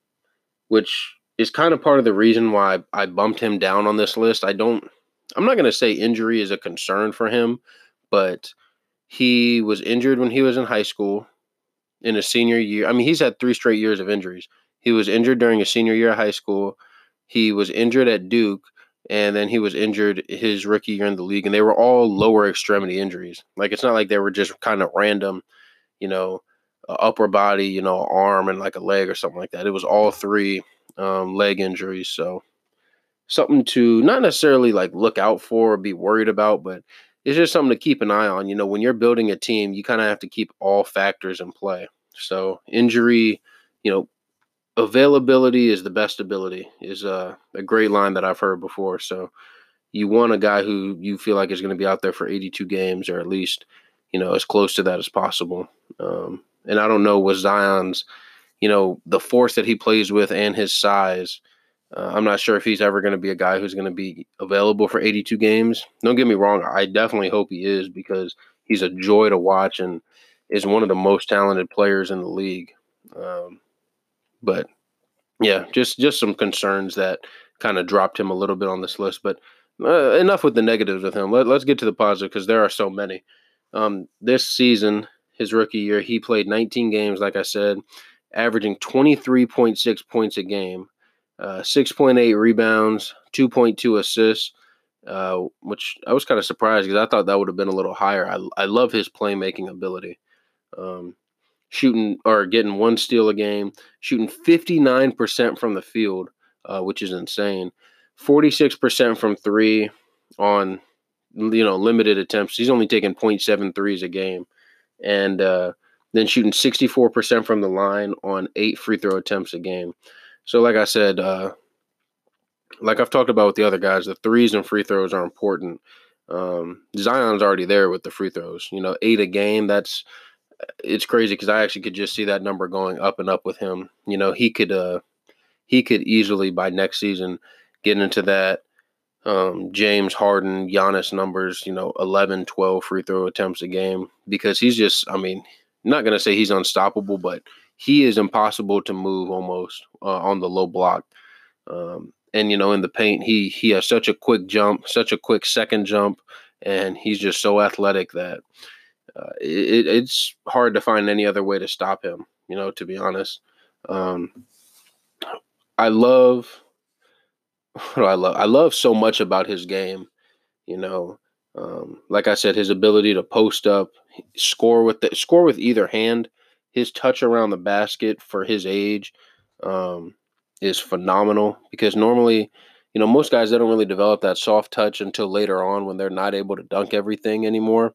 which 0.67 1.15
is 1.37 1.49
kind 1.49 1.73
of 1.73 1.81
part 1.81 1.99
of 1.99 2.05
the 2.05 2.13
reason 2.13 2.51
why 2.51 2.79
I 2.93 3.05
bumped 3.05 3.39
him 3.39 3.59
down 3.59 3.87
on 3.87 3.97
this 3.97 4.17
list. 4.17 4.43
I 4.43 4.53
don't 4.53 4.83
I'm 5.35 5.45
not 5.45 5.55
going 5.55 5.65
to 5.65 5.71
say 5.71 5.91
injury 5.91 6.41
is 6.41 6.51
a 6.51 6.57
concern 6.57 7.11
for 7.11 7.27
him, 7.27 7.59
but 8.09 8.53
he 9.07 9.61
was 9.61 9.81
injured 9.81 10.19
when 10.19 10.31
he 10.31 10.41
was 10.41 10.57
in 10.57 10.65
high 10.65 10.83
school 10.83 11.27
in 12.01 12.15
a 12.15 12.21
senior 12.21 12.59
year. 12.59 12.87
I 12.87 12.93
mean, 12.93 13.07
he's 13.07 13.19
had 13.19 13.39
three 13.39 13.53
straight 13.53 13.79
years 13.79 13.99
of 13.99 14.09
injuries. 14.09 14.47
He 14.79 14.91
was 14.91 15.07
injured 15.07 15.39
during 15.39 15.59
his 15.59 15.69
senior 15.69 15.93
year 15.93 16.11
of 16.11 16.17
high 16.17 16.31
school. 16.31 16.77
He 17.25 17.51
was 17.51 17.69
injured 17.69 18.07
at 18.07 18.29
Duke, 18.29 18.63
and 19.09 19.35
then 19.35 19.47
he 19.47 19.59
was 19.59 19.73
injured 19.73 20.23
his 20.27 20.65
rookie 20.65 20.93
year 20.93 21.05
in 21.05 21.15
the 21.15 21.23
league. 21.23 21.45
And 21.45 21.53
they 21.55 21.61
were 21.61 21.75
all 21.75 22.13
lower 22.13 22.49
extremity 22.49 22.99
injuries. 22.99 23.43
Like 23.55 23.71
it's 23.71 23.83
not 23.83 23.93
like 23.93 24.09
they 24.09 24.19
were 24.19 24.31
just 24.31 24.59
kind 24.59 24.81
of 24.81 24.91
random, 24.93 25.41
you 25.99 26.07
know, 26.07 26.41
upper 26.89 27.27
body, 27.27 27.67
you 27.67 27.81
know, 27.81 28.05
arm 28.05 28.49
and 28.49 28.59
like 28.59 28.75
a 28.75 28.83
leg 28.83 29.09
or 29.09 29.15
something 29.15 29.39
like 29.39 29.51
that. 29.51 29.67
It 29.67 29.71
was 29.71 29.83
all 29.83 30.11
three 30.11 30.61
um, 30.97 31.35
leg 31.35 31.59
injuries. 31.59 32.09
So 32.09 32.43
something 33.27 33.65
to 33.65 34.01
not 34.03 34.21
necessarily 34.21 34.71
like 34.71 34.93
look 34.93 35.17
out 35.17 35.41
for 35.41 35.73
or 35.73 35.77
be 35.77 35.93
worried 35.93 36.29
about, 36.29 36.63
but 36.63 36.83
it's 37.25 37.37
just 37.37 37.51
something 37.51 37.69
to 37.69 37.75
keep 37.77 38.01
an 38.01 38.11
eye 38.11 38.27
on. 38.27 38.47
You 38.47 38.55
know, 38.55 38.65
when 38.65 38.81
you're 38.81 38.93
building 38.93 39.31
a 39.31 39.35
team, 39.35 39.73
you 39.73 39.83
kind 39.83 40.01
of 40.01 40.07
have 40.07 40.19
to 40.19 40.29
keep 40.29 40.51
all 40.59 40.83
factors 40.83 41.41
in 41.41 41.51
play. 41.51 41.87
So 42.13 42.61
injury, 42.71 43.41
you 43.83 43.91
know, 43.91 44.09
availability 44.77 45.69
is 45.69 45.83
the 45.83 45.89
best 45.89 46.19
ability 46.19 46.69
is 46.81 47.03
a, 47.03 47.37
a 47.55 47.63
great 47.63 47.91
line 47.91 48.13
that 48.13 48.23
I've 48.23 48.39
heard 48.39 48.61
before. 48.61 48.99
So 48.99 49.31
you 49.91 50.07
want 50.07 50.33
a 50.33 50.37
guy 50.37 50.63
who 50.63 50.97
you 50.99 51.17
feel 51.17 51.35
like 51.35 51.51
is 51.51 51.61
going 51.61 51.75
to 51.75 51.79
be 51.79 51.87
out 51.87 52.01
there 52.01 52.13
for 52.13 52.27
82 52.27 52.65
games 52.65 53.09
or 53.09 53.19
at 53.19 53.27
least, 53.27 53.65
you 54.11 54.19
know, 54.19 54.33
as 54.33 54.45
close 54.45 54.73
to 54.75 54.83
that 54.83 54.99
as 54.99 55.09
possible. 55.09 55.67
Um, 55.99 56.43
and 56.65 56.79
I 56.79 56.87
don't 56.87 57.03
know 57.03 57.19
with 57.19 57.37
Zion's, 57.37 58.05
you 58.61 58.69
know, 58.69 59.01
the 59.05 59.19
force 59.19 59.55
that 59.55 59.65
he 59.65 59.75
plays 59.75 60.11
with 60.11 60.31
and 60.31 60.55
his 60.55 60.73
size– 60.73 61.41
uh, 61.95 62.11
I'm 62.13 62.23
not 62.23 62.39
sure 62.39 62.57
if 62.57 62.65
he's 62.65 62.81
ever 62.81 63.01
going 63.01 63.13
to 63.13 63.17
be 63.17 63.29
a 63.29 63.35
guy 63.35 63.59
who's 63.59 63.73
going 63.73 63.85
to 63.85 63.91
be 63.91 64.27
available 64.39 64.87
for 64.87 64.99
82 64.99 65.37
games. 65.37 65.85
Don't 66.03 66.15
get 66.15 66.27
me 66.27 66.35
wrong, 66.35 66.63
I 66.63 66.85
definitely 66.85 67.29
hope 67.29 67.47
he 67.49 67.63
is 67.63 67.87
because 67.87 68.35
he's 68.65 68.81
a 68.81 68.89
joy 68.89 69.29
to 69.29 69.37
watch 69.37 69.79
and 69.79 70.01
is 70.49 70.65
one 70.65 70.83
of 70.83 70.89
the 70.89 70.95
most 70.95 71.29
talented 71.29 71.69
players 71.69 72.11
in 72.11 72.19
the 72.19 72.27
league. 72.27 72.73
Um, 73.15 73.61
but 74.41 74.67
yeah, 75.41 75.65
just 75.71 75.97
just 75.97 76.19
some 76.19 76.33
concerns 76.33 76.95
that 76.95 77.19
kind 77.59 77.77
of 77.77 77.87
dropped 77.87 78.19
him 78.19 78.29
a 78.29 78.35
little 78.35 78.55
bit 78.55 78.69
on 78.69 78.81
this 78.81 78.99
list. 78.99 79.21
But 79.23 79.39
uh, 79.83 80.11
enough 80.13 80.43
with 80.43 80.55
the 80.55 80.61
negatives 80.61 81.03
with 81.03 81.13
him. 81.13 81.31
Let, 81.31 81.47
us 81.47 81.63
get 81.63 81.77
to 81.79 81.85
the 81.85 81.93
positive 81.93 82.31
because 82.31 82.47
there 82.47 82.63
are 82.63 82.69
so 82.69 82.89
many. 82.89 83.23
Um, 83.73 84.07
this 84.21 84.47
season, 84.47 85.07
his 85.33 85.53
rookie 85.53 85.79
year, 85.79 86.01
he 86.01 86.19
played 86.19 86.47
19 86.47 86.89
games, 86.89 87.19
like 87.19 87.35
I 87.35 87.43
said, 87.43 87.77
averaging 88.33 88.77
23.6 88.77 90.07
points 90.07 90.37
a 90.37 90.43
game 90.43 90.87
uh, 91.39 91.61
6.8 91.61 92.37
rebounds, 92.37 93.13
2.2 93.33 93.99
assists, 93.99 94.53
uh, 95.05 95.39
which 95.61 95.95
I 96.07 96.13
was 96.13 96.25
kind 96.25 96.39
of 96.39 96.45
surprised 96.45 96.87
because 96.87 97.01
I 97.01 97.09
thought 97.09 97.27
that 97.27 97.37
would 97.37 97.47
have 97.47 97.57
been 97.57 97.67
a 97.67 97.75
little 97.75 97.93
higher. 97.93 98.27
I, 98.27 98.39
I 98.57 98.65
love 98.65 98.91
his 98.91 99.09
playmaking 99.09 99.69
ability. 99.69 100.19
Um, 100.77 101.15
shooting 101.69 102.17
or 102.25 102.45
getting 102.45 102.77
one 102.77 102.97
steal 102.97 103.29
a 103.29 103.33
game, 103.33 103.71
shooting 103.99 104.27
59% 104.27 105.59
from 105.59 105.73
the 105.73 105.81
field, 105.81 106.29
uh, 106.65 106.81
which 106.81 107.01
is 107.01 107.11
insane. 107.11 107.71
46% 108.19 109.17
from 109.17 109.35
three 109.35 109.89
on 110.39 110.79
you 111.33 111.63
know 111.63 111.75
limited 111.75 112.17
attempts. 112.17 112.57
He's 112.57 112.69
only 112.69 112.87
taking 112.87 113.13
0.7 113.13 113.75
threes 113.75 114.03
a 114.03 114.07
game, 114.07 114.45
and 115.03 115.39
uh, 115.41 115.73
then 116.13 116.27
shooting 116.27 116.51
64% 116.51 117.45
from 117.45 117.61
the 117.61 117.67
line 117.67 118.13
on 118.23 118.47
eight 118.55 118.79
free 118.79 118.97
throw 118.97 119.17
attempts 119.17 119.53
a 119.53 119.59
game. 119.59 119.93
So, 120.45 120.61
like 120.61 120.75
I 120.75 120.85
said, 120.85 121.19
uh, 121.19 121.53
like 122.81 122.99
I've 122.99 123.09
talked 123.09 123.29
about 123.29 123.47
with 123.47 123.55
the 123.55 123.63
other 123.63 123.77
guys, 123.77 124.05
the 124.05 124.15
threes 124.15 124.53
and 124.53 124.65
free 124.65 124.83
throws 124.83 125.13
are 125.13 125.23
important. 125.23 125.81
Um, 126.29 126.83
Zion's 126.97 127.41
already 127.41 127.65
there 127.65 127.89
with 127.89 128.03
the 128.03 128.11
free 128.11 128.29
throws. 128.29 128.67
You 128.71 128.81
know, 128.81 128.97
eight 129.01 129.19
a 129.19 129.27
game. 129.27 129.67
That's 129.67 130.03
it's 130.83 131.05
crazy 131.05 131.33
because 131.33 131.49
I 131.49 131.63
actually 131.63 131.83
could 131.83 131.93
just 131.93 132.13
see 132.13 132.25
that 132.25 132.41
number 132.41 132.67
going 132.67 132.99
up 132.99 133.19
and 133.19 133.29
up 133.29 133.45
with 133.45 133.57
him. 133.57 133.89
You 134.05 134.17
know, 134.17 134.31
he 134.31 134.49
could 134.49 134.71
uh, 134.71 134.99
he 135.65 135.83
could 135.83 136.03
easily 136.03 136.51
by 136.51 136.69
next 136.69 136.99
season 136.99 137.39
get 137.83 137.97
into 137.97 138.21
that 138.23 138.63
um, 139.25 139.71
James 139.73 140.13
Harden, 140.13 140.69
Giannis 140.69 141.11
numbers, 141.11 141.63
you 141.65 141.73
know, 141.73 141.91
11, 141.99 142.45
12 142.45 142.83
free 142.83 143.03
throw 143.03 143.27
attempts 143.27 143.61
a 143.61 143.67
game 143.67 144.07
because 144.29 144.57
he's 144.57 144.77
just, 144.77 145.03
I 145.09 145.17
mean, 145.17 145.43
not 145.83 146.03
going 146.03 146.13
to 146.13 146.19
say 146.19 146.33
he's 146.33 146.49
unstoppable, 146.49 147.17
but 147.17 147.43
he 147.75 148.05
is 148.05 148.17
impossible 148.17 148.81
to 148.83 148.93
move 148.93 149.29
almost 149.29 149.85
uh, 150.01 150.19
on 150.19 150.39
the 150.39 150.49
low 150.49 150.65
block. 150.65 151.05
Um, 151.69 152.13
and 152.33 152.49
you 152.49 152.57
know, 152.57 152.71
in 152.71 152.81
the 152.81 152.89
paint, 152.89 153.23
he 153.23 153.49
he 153.49 153.71
has 153.71 153.85
such 153.85 154.07
a 154.07 154.13
quick 154.13 154.47
jump, 154.47 154.87
such 154.87 155.11
a 155.11 155.17
quick 155.17 155.45
second 155.45 155.85
jump, 155.85 156.21
and 156.61 156.97
he's 156.97 157.19
just 157.19 157.41
so 157.41 157.61
athletic 157.61 158.11
that 158.13 158.39
uh, 159.17 159.29
it, 159.41 159.87
it's 159.87 160.35
hard 160.47 160.73
to 160.73 160.81
find 160.81 161.09
any 161.09 161.25
other 161.25 161.43
way 161.43 161.59
to 161.59 161.67
stop 161.67 162.03
him. 162.03 162.25
You 162.47 162.55
know, 162.55 162.71
to 162.71 162.85
be 162.85 162.97
honest, 162.97 163.41
um, 163.89 164.45
I 165.77 165.89
love 165.89 166.61
what 167.93 167.95
do 167.95 168.05
I 168.05 168.15
love? 168.15 168.35
I 168.35 168.45
love 168.45 168.73
so 168.73 168.93
much 168.93 169.19
about 169.19 169.47
his 169.47 169.65
game. 169.65 170.07
You 170.65 170.77
know, 170.77 171.19
um, 171.55 172.01
like 172.09 172.27
I 172.27 172.33
said, 172.33 172.55
his 172.55 172.69
ability 172.69 173.13
to 173.13 173.23
post 173.23 173.67
up, 173.67 173.89
score 174.35 174.83
with 174.83 175.01
the, 175.01 175.09
score 175.13 175.43
with 175.43 175.59
either 175.59 175.87
hand, 175.87 176.29
his 176.71 176.91
touch 176.91 177.23
around 177.23 177.49
the 177.51 177.57
basket 177.57 178.21
for 178.21 178.43
his 178.43 178.65
age 178.65 179.13
um, 179.63 180.15
is 180.61 180.79
phenomenal. 180.79 181.57
Because 181.71 181.95
normally, 181.95 182.51
you 182.93 182.99
know, 182.99 183.07
most 183.07 183.31
guys 183.31 183.51
they 183.51 183.57
don't 183.57 183.69
really 183.69 183.85
develop 183.85 184.21
that 184.21 184.37
soft 184.37 184.71
touch 184.71 185.01
until 185.01 185.31
later 185.31 185.63
on 185.63 185.85
when 185.85 185.97
they're 185.97 186.09
not 186.09 186.35
able 186.35 186.55
to 186.55 186.63
dunk 186.63 186.93
everything 186.93 187.45
anymore. 187.45 187.93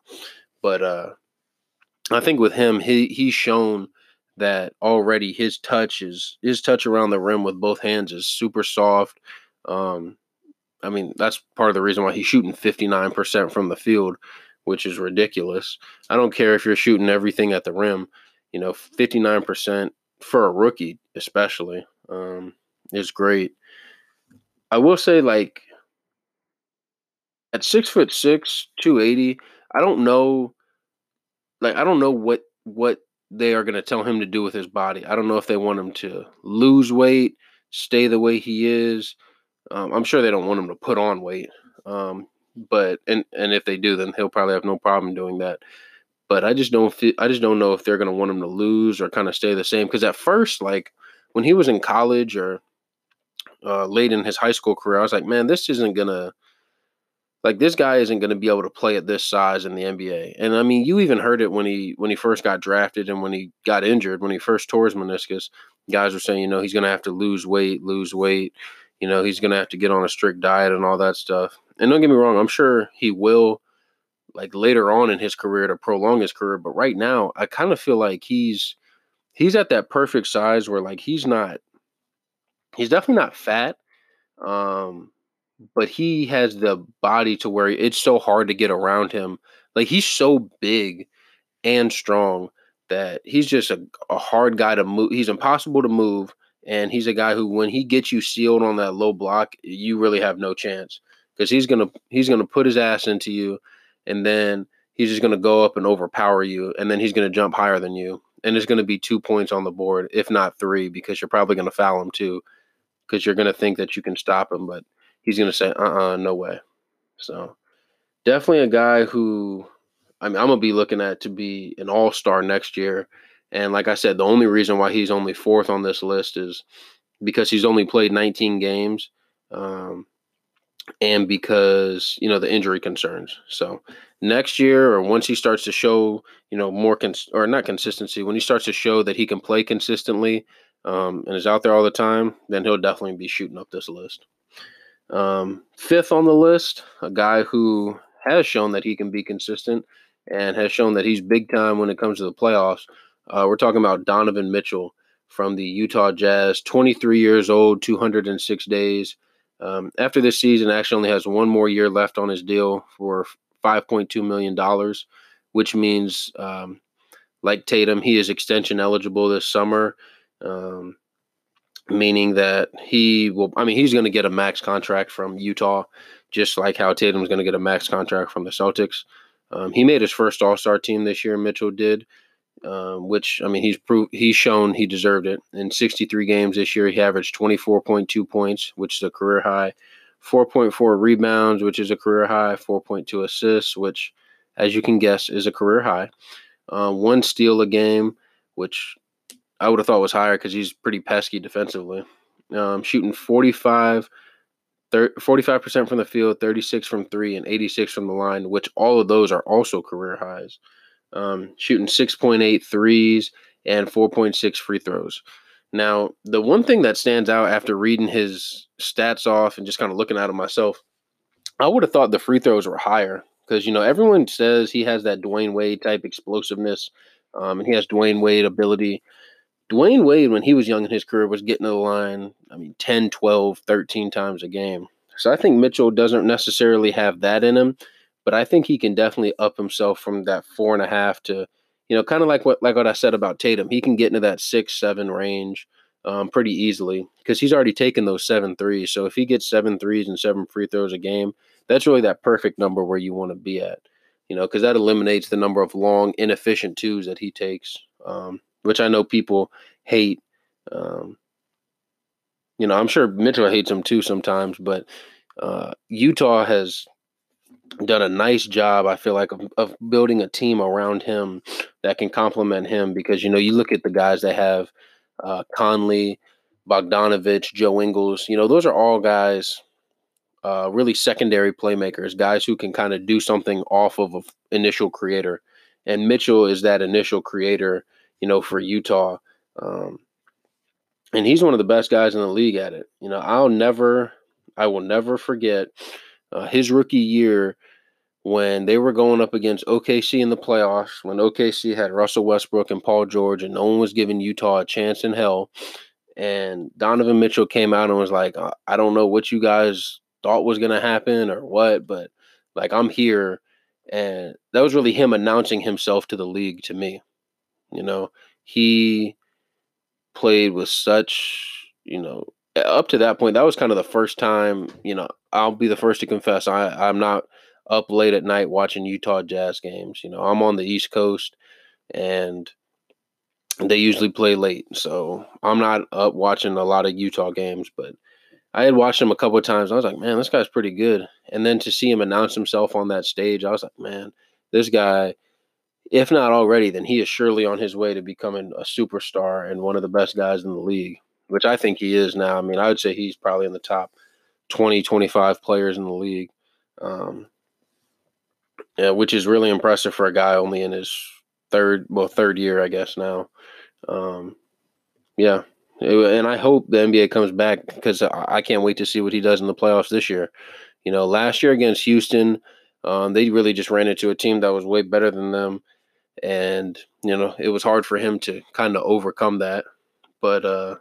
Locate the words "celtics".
178.51-179.05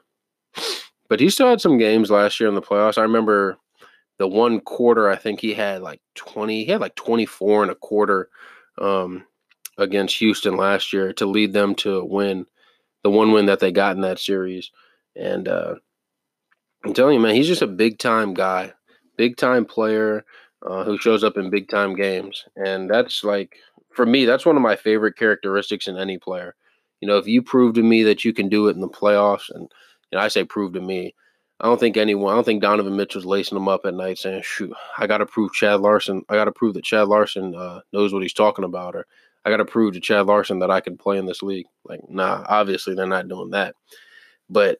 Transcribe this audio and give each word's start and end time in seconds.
but 1.10 1.20
he 1.20 1.30
still 1.30 1.50
had 1.50 1.62
some 1.62 1.78
games 1.78 2.12
last 2.12 2.40
year 2.40 2.50
in 2.50 2.56
the 2.56 2.62
playoffs. 2.62 2.98
I 2.98 3.04
remember 3.04 3.58
the 4.22 4.28
one 4.28 4.60
quarter, 4.60 5.10
I 5.10 5.16
think 5.16 5.40
he 5.40 5.56
had 5.56 5.82
like 5.82 6.00
20, 6.14 6.66
he 6.66 6.72
had 6.72 6.80
like 6.80 6.94
24 6.94 7.64
and 7.64 7.72
a 7.72 7.76
quarter 7.76 8.30
um, 8.78 9.26
against 9.80 10.18
Houston 10.18 10.56
last 10.58 10.94
year 10.94 11.12
to 11.14 11.26
lead 11.26 11.54
them 11.54 11.74
to 11.78 11.96
a 11.96 12.06
win, 12.06 12.46
the 13.02 13.10
one 13.10 13.32
win 13.32 13.48
that 13.48 13.60
they 13.60 13.72
got 13.72 13.96
in 13.96 14.04
that 14.04 14.20
series. 14.20 14.70
And 15.16 15.48
uh, 15.48 15.74
I'm 16.86 16.94
telling 16.94 17.16
you, 17.16 17.20
man, 17.20 17.34
he's 17.34 17.48
just 17.48 17.64
a 17.64 17.68
big 17.68 17.98
time 17.98 18.36
guy, 18.36 18.74
big 19.18 19.38
time 19.38 19.66
player 19.66 20.24
uh, 20.64 20.84
who 20.84 21.00
shows 21.00 21.24
up 21.24 21.36
in 21.36 21.50
big 21.50 21.68
time 21.68 21.96
games. 21.96 22.46
And 22.56 22.92
that's 22.92 23.24
like, 23.24 23.58
for 23.94 24.06
me, 24.06 24.26
that's 24.26 24.46
one 24.46 24.56
of 24.56 24.62
my 24.62 24.76
favorite 24.76 25.18
characteristics 25.18 25.88
in 25.88 25.98
any 25.98 26.18
player. 26.18 26.56
You 27.00 27.08
know, 27.08 27.18
if 27.18 27.28
you 27.28 27.42
prove 27.42 27.76
to 27.76 27.84
me 27.84 28.04
that 28.04 28.24
you 28.24 28.34
can 28.34 28.50
do 28.50 28.68
it 28.68 28.76
in 28.76 28.82
the 28.82 28.88
playoffs, 28.88 29.50
and 29.54 29.70
know, 30.12 30.20
I 30.20 30.28
say 30.28 30.44
prove 30.44 30.74
to 30.74 30.82
me, 30.82 31.16
I 31.60 31.66
don't 31.66 31.80
think 31.80 31.98
anyone, 31.98 32.32
I 32.32 32.36
don't 32.36 32.44
think 32.44 32.62
Donovan 32.62 32.96
Mitchell's 32.96 33.26
lacing 33.26 33.56
them 33.56 33.68
up 33.68 33.86
at 33.86 33.94
night 33.94 34.18
saying, 34.18 34.42
shoot, 34.44 34.74
I 34.98 35.08
got 35.08 35.20
to 35.20 35.26
prove 35.26 35.54
Chad 35.54 35.80
Larson, 35.80 36.24
I 36.30 36.36
got 36.36 36.46
to 36.46 36.52
prove 36.52 36.74
that 36.74 36.84
Chad 36.84 37.08
Larson 37.08 37.56
uh, 37.56 37.82
knows 37.94 38.14
what 38.14 38.24
he's 38.24 38.34
talking 38.34 38.66
about, 38.66 38.96
or 38.96 39.06
I 39.46 39.50
got 39.50 39.58
to 39.58 39.66
prove 39.66 39.94
to 39.94 40.00
Chad 40.00 40.26
Larson 40.26 40.60
that 40.60 40.72
I 40.72 40.82
can 40.82 40.98
play 40.98 41.18
in 41.18 41.26
this 41.26 41.44
league. 41.44 41.68
Like, 41.86 42.02
nah, 42.10 42.44
obviously 42.48 42.96
they're 42.96 43.06
not 43.06 43.28
doing 43.28 43.52
that. 43.52 43.76
But 44.50 44.80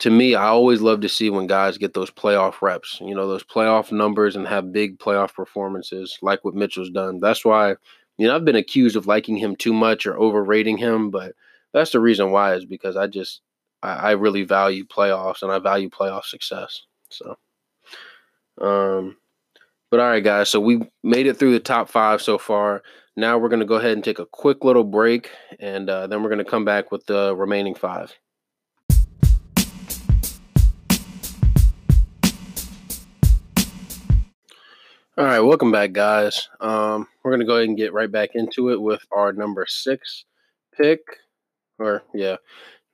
to 0.00 0.10
me, 0.10 0.34
I 0.34 0.46
always 0.46 0.80
love 0.80 1.00
to 1.02 1.08
see 1.08 1.28
when 1.28 1.46
guys 1.46 1.76
get 1.76 1.92
those 1.92 2.10
playoff 2.10 2.62
reps, 2.62 2.98
you 3.00 3.14
know, 3.14 3.28
those 3.28 3.44
playoff 3.44 3.92
numbers 3.92 4.34
and 4.34 4.46
have 4.48 4.72
big 4.72 4.98
playoff 4.98 5.34
performances 5.34 6.18
like 6.22 6.44
what 6.44 6.54
Mitchell's 6.54 6.90
done. 6.90 7.20
That's 7.20 7.44
why, 7.44 7.74
you 8.20 8.28
know, 8.28 8.36
I've 8.36 8.44
been 8.44 8.54
accused 8.54 8.96
of 8.96 9.06
liking 9.06 9.38
him 9.38 9.56
too 9.56 9.72
much 9.72 10.04
or 10.04 10.14
overrating 10.20 10.76
him, 10.76 11.10
but 11.10 11.32
that's 11.72 11.92
the 11.92 12.00
reason 12.00 12.32
why 12.32 12.54
is 12.54 12.66
because 12.66 12.94
I 12.94 13.06
just 13.06 13.40
I, 13.82 13.94
I 13.94 14.10
really 14.10 14.42
value 14.42 14.84
playoffs 14.84 15.40
and 15.40 15.50
I 15.50 15.58
value 15.58 15.88
playoff 15.88 16.24
success. 16.24 16.82
So, 17.08 17.38
um, 18.60 19.16
but 19.90 20.00
all 20.00 20.06
right, 20.06 20.22
guys. 20.22 20.50
So 20.50 20.60
we 20.60 20.82
made 21.02 21.28
it 21.28 21.38
through 21.38 21.52
the 21.52 21.60
top 21.60 21.88
five 21.88 22.20
so 22.20 22.36
far. 22.36 22.82
Now 23.16 23.38
we're 23.38 23.48
to 23.60 23.66
go 23.66 23.76
ahead 23.76 23.92
and 23.92 24.04
take 24.04 24.18
a 24.18 24.26
quick 24.26 24.64
little 24.64 24.84
break, 24.84 25.30
and 25.58 25.88
uh, 25.88 26.06
then 26.06 26.22
we're 26.22 26.28
to 26.44 26.50
come 26.50 26.66
back 26.66 26.92
with 26.92 27.06
the 27.06 27.34
remaining 27.34 27.74
five. 27.74 28.14
All 35.20 35.26
right, 35.26 35.40
welcome 35.40 35.70
back, 35.70 35.92
guys. 35.92 36.48
Um, 36.62 37.06
we're 37.22 37.36
to 37.36 37.44
go 37.44 37.56
ahead 37.56 37.68
and 37.68 37.76
get 37.76 37.92
right 37.92 38.10
back 38.10 38.30
into 38.32 38.70
it 38.70 38.80
with 38.80 39.04
our 39.12 39.34
number 39.34 39.66
six 39.68 40.24
pick, 40.74 41.00
or 41.78 42.02
yeah, 42.14 42.36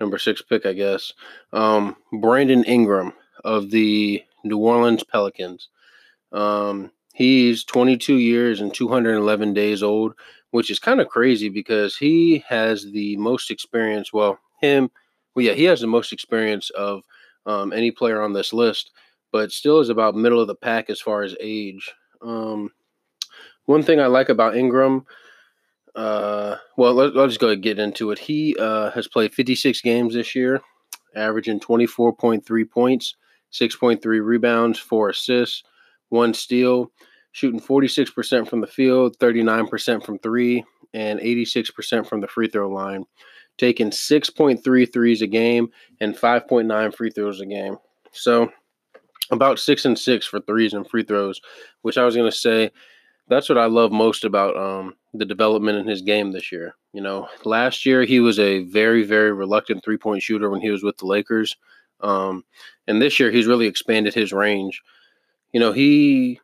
number 0.01 0.19
six 0.19 0.43
pick, 0.43 0.67
I 0.67 0.73
guess. 0.73 1.13
Um, 1.53 1.95
Brandon 2.21 2.65
Ingram 2.65 3.13
of 3.45 3.71
the 3.71 4.25
New 4.43 4.59
Orleans 4.59 5.05
Pelicans. 5.05 5.69
Um, 6.33 6.91
he's 7.15 7.63
22 7.63 8.17
years 8.17 8.61
and 8.61 8.75
211 8.75 9.55
days 9.55 9.85
old, 9.85 10.15
which 10.51 10.69
is 10.69 10.81
kind 10.81 11.01
of 11.01 11.07
crazy 11.07 11.49
because 11.49 11.97
he 11.97 12.43
has 12.49 12.91
the 12.91 13.17
most 13.19 13.53
experience. 13.53 14.13
Well, 14.13 14.37
him, 14.61 14.91
well, 15.37 15.45
yeah, 15.45 15.53
he 15.53 15.63
has 15.67 15.81
the 15.81 15.87
most 15.87 16.13
experience 16.13 16.71
of 16.71 17.05
um, 17.47 17.73
any 17.73 17.93
player 17.93 18.21
on 18.21 18.33
this 18.33 18.53
list, 18.53 18.91
but 19.31 19.53
still 19.53 19.79
is 19.79 19.91
about 19.91 20.17
middle 20.17 20.41
of 20.41 20.49
the 20.49 20.57
pack 20.57 20.91
as 20.91 21.01
far 21.01 21.23
as 21.23 21.37
age. 21.41 21.95
Um, 22.27 22.71
one 23.65 23.83
thing 23.83 24.01
I 24.01 24.07
like 24.07 24.29
about 24.29 24.57
Ingram 24.57 25.07
uh, 25.97 26.57
well, 26.77 26.93
let, 26.93 27.17
us 27.17 27.31
just 27.31 27.41
go 27.41 27.49
and 27.49 27.63
get 27.63 27.79
into 27.79 28.11
it. 28.11 28.19
He 28.19 28.55
uh, 28.59 28.91
has 28.91 29.09
played 29.09 29.33
56 29.33 29.81
games 29.81 30.13
this 30.13 30.35
year, 30.35 30.61
averaging 31.15 31.59
24.3 31.59 32.71
points, 32.71 33.17
6.3 33.51 34.25
rebounds, 34.25 34.79
four 34.79 35.09
assists, 35.09 35.63
one 36.11 36.35
steal, 36.35 36.93
shooting 37.33 37.61
46% 37.61 38.49
from 38.49 38.61
the 38.61 38.67
field, 38.67 39.19
39% 39.19 40.05
from 40.05 40.19
three, 40.19 40.65
and 40.93 41.19
86% 41.19 42.07
from 42.07 42.21
the 42.21 42.29
free 42.29 42.49
throw 42.49 42.69
line. 42.69 43.07
taking 43.57 43.91
6.3 43.91 44.93
threes 44.93 45.23
a 45.23 45.27
game 45.27 45.69
and 45.99 46.15
5.9 46.15 46.95
free 46.95 47.11
throws 47.11 47.41
a 47.41 47.47
game. 47.47 47.79
So 48.13 48.51
about 49.31 49.59
six 49.59 49.85
and 49.85 49.99
six 49.99 50.27
for 50.27 50.41
threes 50.41 50.73
and 50.73 50.89
free 50.89 51.03
throws, 51.03 51.41
which 51.83 51.99
I 51.99 52.05
was 52.05 52.15
going 52.15 52.31
to 52.31 52.37
say 52.37 52.71
that's 53.29 53.49
what 53.49 53.59
I 53.59 53.67
love 53.67 53.93
most 53.93 54.25
about 54.25 54.57
um, 54.57 54.95
the 55.13 55.25
development 55.25 55.79
in 55.79 55.87
his 55.87 56.03
game 56.03 56.33
this 56.33 56.53
year. 56.53 56.75
You 56.93 57.01
know, 57.01 57.29
last 57.45 57.85
year 57.85 58.05
he 58.05 58.21
was 58.21 58.39
a 58.39 58.61
very, 58.65 59.03
very 59.03 59.33
reluctant 59.33 59.85
three 59.85 59.99
point 59.99 60.23
shooter 60.23 60.51
when 60.51 60.61
he 60.61 60.71
was 60.71 60.83
with 60.83 60.97
the 60.99 61.07
Lakers. 61.07 61.57
Um, 62.01 62.45
and 62.87 63.01
this 63.01 63.19
year 63.19 63.31
he's 63.31 63.47
really 63.47 63.67
expanded 63.67 64.15
his 64.15 64.33
range. 64.33 64.83
You 65.53 65.61
know, 65.61 65.73
he, 65.73 66.41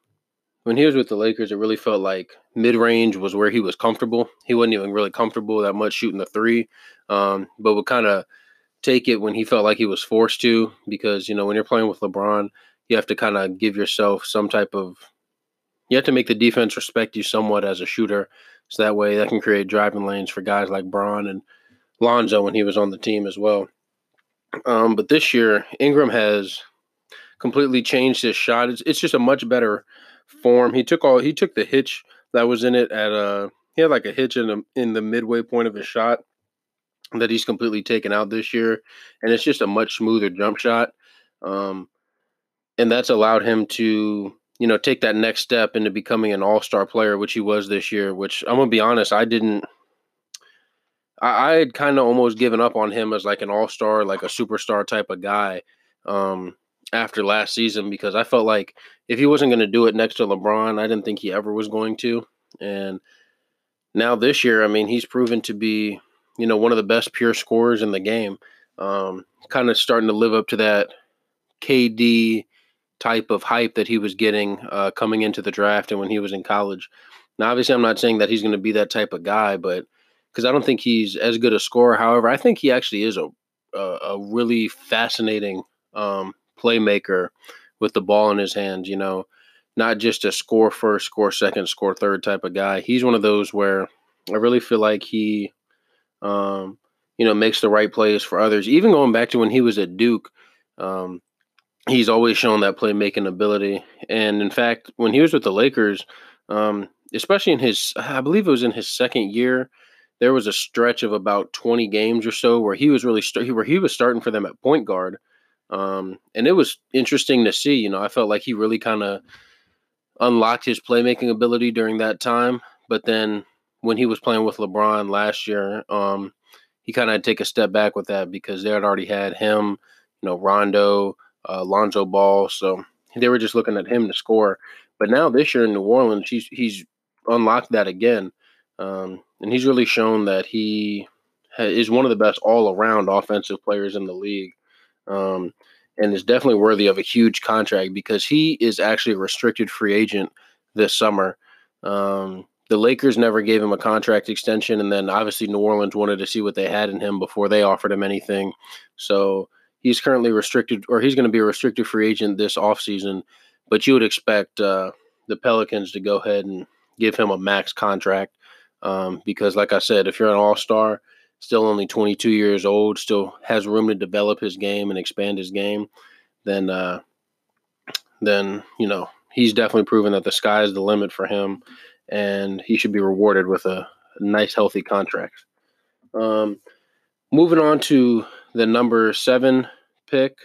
when 0.65 0.77
he 0.77 0.87
was 0.87 0.95
with 0.95 1.09
the 1.09 1.17
Lakers, 1.17 1.53
it 1.53 1.57
really 1.57 1.77
felt 1.77 2.01
like 2.01 2.31
mid 2.55 2.75
range 2.75 3.17
was 3.17 3.35
where 3.35 3.51
he 3.51 3.61
was 3.61 3.77
comfortable. 3.77 4.29
He 4.45 4.55
wasn't 4.55 4.75
even 4.75 4.93
really 4.93 5.11
comfortable 5.11 5.59
that 5.59 5.75
much 5.75 5.93
shooting 5.93 6.19
the 6.19 6.27
three, 6.27 6.69
um, 7.09 7.49
but 7.59 7.75
would 7.75 7.87
kind 7.87 8.07
of 8.07 8.25
take 8.83 9.09
it 9.09 9.21
when 9.21 9.35
he 9.35 9.45
felt 9.45 9.65
like 9.65 9.79
he 9.79 9.87
was 9.87 10.03
forced 10.03 10.41
to 10.43 10.73
because, 10.89 11.29
you 11.29 11.35
know, 11.35 11.47
when 11.47 11.55
you're 11.55 11.65
playing 11.65 11.89
with 11.89 12.01
LeBron, 12.01 12.49
you 12.89 12.97
have 12.97 13.07
to 13.07 13.15
kind 13.15 13.37
of 13.37 13.59
give 13.59 13.77
yourself 13.77 14.25
some 14.25 14.49
type 14.49 14.75
of 14.75 14.97
you 15.89 15.97
have 15.97 16.05
to 16.07 16.13
make 16.13 16.27
the 16.27 16.35
defense 16.35 16.75
respect 16.75 17.17
you 17.17 17.23
somewhat 17.23 17.65
as 17.65 17.81
a 17.81 17.87
shooter. 17.87 18.29
So 18.69 18.83
that 18.83 18.97
way 18.97 19.17
that 19.17 19.29
can 19.29 19.41
create 19.41 19.69
driving 19.69 20.07
lanes 20.07 20.31
for 20.31 20.41
guys 20.41 20.71
like 20.71 20.91
Bron 20.91 21.27
and 21.27 21.43
Lonzo 22.01 22.43
when 22.43 22.55
he 22.55 22.63
was 22.63 22.79
on 22.79 22.91
the 22.91 22.97
team 22.97 23.27
as 23.27 23.37
well. 23.37 23.69
Um, 24.65 24.97
but 24.97 25.09
this 25.09 25.35
year, 25.35 25.67
Ingram 25.79 26.09
has 26.09 26.63
completely 27.39 27.83
changed 27.83 28.23
his 28.23 28.37
shot. 28.37 28.71
It's, 28.71 28.83
it's 28.87 29.01
just 29.01 29.15
a 29.15 29.19
much 29.19 29.47
better 29.47 29.85
form. 30.43 30.73
He 30.73 30.83
took 30.83 31.05
all 31.05 31.19
he 31.19 31.35
took 31.35 31.55
the 31.55 31.65
hitch 31.65 32.03
that 32.33 32.49
was 32.49 32.65
in 32.65 32.75
it 32.75 32.91
at 32.91 33.13
uh 33.13 33.51
he 33.75 33.83
had 33.83 33.91
like 33.91 34.07
a 34.07 34.13
hitch 34.13 34.37
in 34.37 34.47
the 34.47 34.63
in 34.75 34.95
the 34.95 35.03
midway 35.03 35.43
point 35.43 35.69
of 35.69 35.75
his 35.75 35.87
shot 35.87 36.21
that 37.21 37.31
he's 37.31 37.45
completely 37.45 37.83
taken 37.83 38.13
out 38.13 38.31
this 38.31 38.53
year, 38.55 38.83
and 39.23 39.33
it's 39.33 39.45
just 39.45 39.63
a 39.63 39.67
much 39.67 39.97
smoother 39.97 40.31
jump 40.31 40.59
shot. 40.59 40.91
Um, 41.43 41.89
and 42.79 42.91
that's 42.91 43.11
allowed 43.11 43.45
him 43.45 43.67
to 43.67 44.35
you 44.63 44.69
know, 44.69 44.79
take 44.79 45.01
that 45.01 45.17
next 45.17 45.41
step 45.41 45.75
into 45.75 45.91
becoming 45.91 46.33
an 46.33 46.41
all 46.41 46.61
star 46.61 46.87
player, 46.87 47.19
which 47.19 47.33
he 47.33 47.41
was 47.41 47.69
this 47.69 47.91
year, 47.91 48.15
which 48.15 48.45
I'm 48.47 48.55
gonna 48.55 48.71
be 48.71 48.79
honest, 48.79 49.13
I 49.13 49.25
didn't 49.25 49.65
I, 51.21 51.51
I 51.51 51.53
had 51.55 51.75
kind 51.75 51.99
of 51.99 52.07
almost 52.07 52.39
given 52.39 52.61
up 52.61 52.77
on 52.77 52.93
him 52.93 53.13
as 53.13 53.25
like 53.25 53.43
an 53.43 53.51
all 53.51 53.67
star, 53.67 54.05
like 54.05 54.23
a 54.23 54.27
superstar 54.27 54.87
type 54.87 55.07
of 55.11 55.21
guy, 55.21 55.63
um, 56.07 56.55
after 56.93 57.25
last 57.25 57.55
season 57.55 57.91
because 57.91 58.15
I 58.15 58.23
felt 58.23 58.47
like 58.47 58.77
if 59.09 59.19
he 59.19 59.27
wasn't 59.27 59.51
gonna 59.51 59.67
do 59.67 59.87
it 59.87 59.97
next 59.97 60.19
to 60.19 60.29
LeBron, 60.29 60.79
I 60.79 60.87
didn't 60.87 61.05
think 61.05 61.19
he 61.19 61.33
ever 61.33 61.53
was 61.53 61.67
going 61.67 61.97
to. 61.99 62.25
And 62.61 63.01
now 63.95 64.15
this 64.15 64.45
year, 64.45 64.63
I 64.63 64.69
mean, 64.69 64.87
he's 64.87 65.07
proven 65.07 65.41
to 65.43 65.55
be, 65.55 65.99
you 66.43 66.49
know, 66.49 66.57
one 66.57 66.73
of 66.73 66.77
the 66.77 66.83
best 66.83 67.13
pure 67.13 67.35
scorers 67.35 67.83
in 67.83 67.93
the 67.93 68.01
game. 68.01 68.37
Um, 68.77 69.25
kind 69.49 69.71
of 69.71 69.79
starting 69.79 70.09
to 70.09 70.13
live 70.13 70.35
up 70.35 70.49
to 70.49 70.57
that 70.57 70.89
KD 71.61 72.47
type 72.99 73.31
of 73.31 73.45
hype 73.45 73.77
that 73.77 73.87
he 73.87 73.97
was 73.97 74.17
getting 74.17 74.59
uh, 74.73 74.91
coming 74.91 75.23
into 75.23 75.41
the 75.41 75.53
draft 75.53 75.93
and 75.93 76.01
when 76.01 76.11
he 76.11 76.19
was 76.19 76.33
in 76.33 76.43
college. 76.43 76.91
Now, 77.39 77.53
obviously, 77.53 77.77
I'm 77.77 77.81
not 77.81 78.01
saying 78.01 78.19
that 78.19 78.29
he's 78.29 78.43
going 78.43 78.51
to 78.51 78.59
be 78.59 78.73
that 78.73 78.91
type 78.91 79.13
of 79.13 79.23
guy, 79.23 79.57
but 79.57 79.87
because 80.33 80.45
I 80.45 80.51
don't 80.51 80.65
think 80.65 80.81
he's 80.81 81.15
as 81.15 81.39
good 81.39 81.53
a 81.53 81.61
scorer. 81.61 81.97
However, 81.97 82.29
I 82.29 82.37
think 82.37 82.59
he 82.59 82.73
actually 82.73 83.05
is 83.05 83.17
a 83.17 83.29
a, 83.73 83.99
a 84.03 84.19
really 84.21 84.67
fascinating 84.67 85.63
um, 85.95 86.33
playmaker 86.59 87.29
with 87.79 87.93
the 87.93 88.03
ball 88.03 88.33
in 88.33 88.39
his 88.39 88.53
hands. 88.53 88.89
You 88.89 88.97
know, 88.97 89.27
not 89.77 89.99
just 89.99 90.25
a 90.25 90.33
score 90.33 90.73
first, 90.73 91.07
score 91.07 91.31
second, 91.31 91.69
score 91.69 91.95
third 91.95 92.25
type 92.25 92.43
of 92.43 92.53
guy. 92.53 92.81
He's 92.81 93.05
one 93.05 93.15
of 93.15 93.23
those 93.23 93.55
where 93.55 93.87
I 94.31 94.37
really 94.37 94.61
feel 94.61 94.79
like 94.79 95.03
he, 95.03 95.53
um, 96.23 96.79
you 97.19 97.27
know, 97.27 97.35
makes 97.35 97.61
the 97.61 97.69
right 97.69 97.93
plays 97.93 98.23
for 98.23 98.41
others. 98.41 98.69
Even 98.69 98.93
going 98.93 99.13
back 99.13 99.31
to 99.31 99.39
when 99.39 99.51
he 99.51 99.61
was 99.61 99.79
at 99.79 99.97
Duke, 99.97 100.31
um, 100.79 101.21
he's 101.89 102.09
always 102.09 102.39
shown 102.39 102.61
that 102.61 102.79
playmaking 102.79 103.27
ability. 103.27 103.85
And 104.09 104.41
in 104.41 104.51
fact, 104.51 104.91
when 104.97 105.13
he 105.13 105.21
was 105.21 105.33
with 105.33 105.43
the 105.43 105.53
Lakers, 105.53 106.07
um, 106.49 106.89
especially 107.13 107.53
in 107.53 107.59
his, 107.59 107.93
I 107.97 108.21
believe 108.21 108.47
it 108.47 108.51
was 108.51 108.63
in 108.63 108.73
his 108.73 108.89
second 108.89 109.33
year, 109.33 109.69
there 110.21 110.33
was 110.33 110.47
a 110.47 110.53
stretch 110.53 111.03
of 111.03 111.13
about 111.13 111.53
20 111.53 111.89
games 111.89 112.27
or 112.27 112.33
so 112.33 112.61
where 112.61 112.77
he 112.77 112.91
was 112.91 113.05
really 113.05 113.23
st- 113.23 113.55
where 113.55 113.65
he 113.65 113.79
was 113.79 113.93
starting 113.93 114.23
for 114.23 114.31
them 114.31 114.47
at 114.47 114.61
point 114.63 114.87
guard. 114.87 115.17
Um, 115.71 116.19
and 116.35 116.47
it 116.47 116.53
was 116.53 116.79
interesting 116.95 117.45
to 117.45 117.53
see. 117.53 117.75
You 117.75 117.91
know, 117.91 118.01
I 118.01 118.09
felt 118.09 118.29
like 118.29 118.43
he 118.43 118.53
really 118.53 118.79
kind 118.79 119.03
of 119.03 119.23
unlocked 120.21 120.65
his 120.65 120.81
playmaking 120.81 121.31
ability 121.31 121.73
during 121.73 121.99
that 121.99 122.21
time. 122.21 122.61
But 122.89 123.05
then 123.05 123.45
when 123.83 123.97
he 123.97 124.07
was 124.07 124.21
playing 124.21 124.45
with 124.45 124.57
LeBron 124.57 125.11
last 125.11 125.47
year, 125.47 125.85
um, 125.89 126.33
he 126.83 126.93
kind 126.93 127.11
of 127.11 127.15
had 127.15 127.25
to 127.25 127.31
take 127.31 127.41
a 127.41 127.45
step 127.45 127.71
back 127.71 127.95
with 127.95 128.07
that 128.07 128.31
because 128.31 128.63
they 128.63 128.71
had 128.71 128.85
already 128.85 129.07
had 129.07 129.35
him, 129.35 129.79
you 130.23 130.29
know, 130.29 130.39
Rondo, 130.39 131.17
uh, 131.49 131.65
Lonzo 131.65 132.05
Ball. 132.05 132.49
So 132.49 132.85
they 133.17 133.29
were 133.29 133.39
just 133.39 133.55
looking 133.55 133.77
at 133.77 133.87
him 133.87 134.09
to 134.09 134.15
score. 134.15 134.59
But 134.99 135.11
now 135.11 135.29
this 135.29 135.55
year 135.55 135.65
in 135.65 135.73
New 135.73 135.83
Orleans, 135.83 136.29
he's 136.29 136.47
he's 136.49 136.85
unlocked 137.27 137.73
that 137.73 137.89
again, 137.89 138.33
um, 138.79 139.23
and 139.41 139.53
he's 139.53 139.67
really 139.67 139.85
shown 139.85 140.25
that 140.27 140.47
he 140.47 141.09
ha- 141.57 141.65
is 141.65 141.91
one 141.91 142.05
of 142.05 142.11
the 142.11 142.17
best 142.17 142.39
all 142.43 142.73
around 142.73 143.09
offensive 143.09 143.63
players 143.63 143.97
in 143.97 144.07
the 144.07 144.13
league. 144.13 144.53
Um, 145.09 145.53
and 145.99 146.15
is 146.15 146.25
definitely 146.25 146.59
worthy 146.59 146.87
of 146.87 146.97
a 146.97 147.03
huge 147.03 147.43
contract 147.43 147.93
because 147.93 148.25
he 148.25 148.53
is 148.55 148.81
actually 148.81 149.15
a 149.15 149.19
restricted 149.19 149.71
free 149.71 149.93
agent 149.93 150.33
this 150.75 150.95
summer. 150.95 151.37
Um, 151.83 152.47
the 152.73 152.79
Lakers 152.79 153.19
never 153.19 153.43
gave 153.43 153.63
him 153.63 153.75
a 153.75 153.77
contract 153.77 154.31
extension, 154.31 154.81
and 154.81 154.91
then 154.91 155.11
obviously 155.11 155.47
New 155.47 155.59
Orleans 155.59 155.95
wanted 155.95 156.19
to 156.21 156.27
see 156.27 156.41
what 156.41 156.55
they 156.55 156.71
had 156.71 156.89
in 156.89 157.01
him 157.01 157.19
before 157.19 157.47
they 157.47 157.63
offered 157.63 157.93
him 157.93 158.03
anything. 158.03 158.51
So 158.97 159.51
he's 159.81 160.01
currently 160.01 160.33
restricted, 160.33 160.87
or 160.89 160.99
he's 160.99 161.15
going 161.15 161.27
to 161.27 161.31
be 161.31 161.41
a 161.41 161.45
restricted 161.45 161.87
free 161.87 162.09
agent 162.09 162.39
this 162.39 162.57
offseason. 162.57 163.25
But 163.69 163.87
you 163.87 163.93
would 163.93 164.03
expect 164.03 164.59
uh, 164.59 164.93
the 165.29 165.37
Pelicans 165.37 165.93
to 165.93 166.01
go 166.01 166.17
ahead 166.17 166.47
and 166.47 166.67
give 166.99 167.15
him 167.15 167.29
a 167.29 167.37
max 167.37 167.75
contract 167.75 168.39
um, 168.81 169.21
because, 169.27 169.55
like 169.55 169.75
I 169.75 169.79
said, 169.79 170.07
if 170.07 170.19
you're 170.19 170.31
an 170.31 170.37
all 170.37 170.57
star, 170.57 171.03
still 171.41 171.67
only 171.67 171.87
22 171.87 172.31
years 172.31 172.65
old, 172.65 172.99
still 172.99 173.35
has 173.43 173.67
room 173.67 173.89
to 173.89 173.95
develop 173.95 174.41
his 174.41 174.57
game 174.57 174.89
and 174.89 174.99
expand 174.99 175.37
his 175.37 175.51
game, 175.51 175.89
then 176.45 176.71
uh, 176.71 177.01
then 178.23 178.63
you 178.81 178.89
know 178.89 179.11
he's 179.31 179.53
definitely 179.53 179.85
proven 179.85 180.13
that 180.13 180.25
the 180.25 180.33
sky 180.33 180.63
is 180.63 180.73
the 180.73 180.81
limit 180.81 181.13
for 181.13 181.27
him, 181.27 181.63
and 182.13 182.61
he 182.67 182.77
should 182.77 182.93
be 182.93 183.01
rewarded 183.01 183.47
with 183.47 183.65
a 183.65 183.89
nice, 184.21 184.55
healthy 184.55 184.83
contract. 184.83 185.47
Um, 186.13 186.61
moving 187.33 187.59
on 187.59 187.81
to 187.81 188.27
the 188.55 188.67
number 188.67 189.15
seven 189.15 189.67
pick 190.07 190.37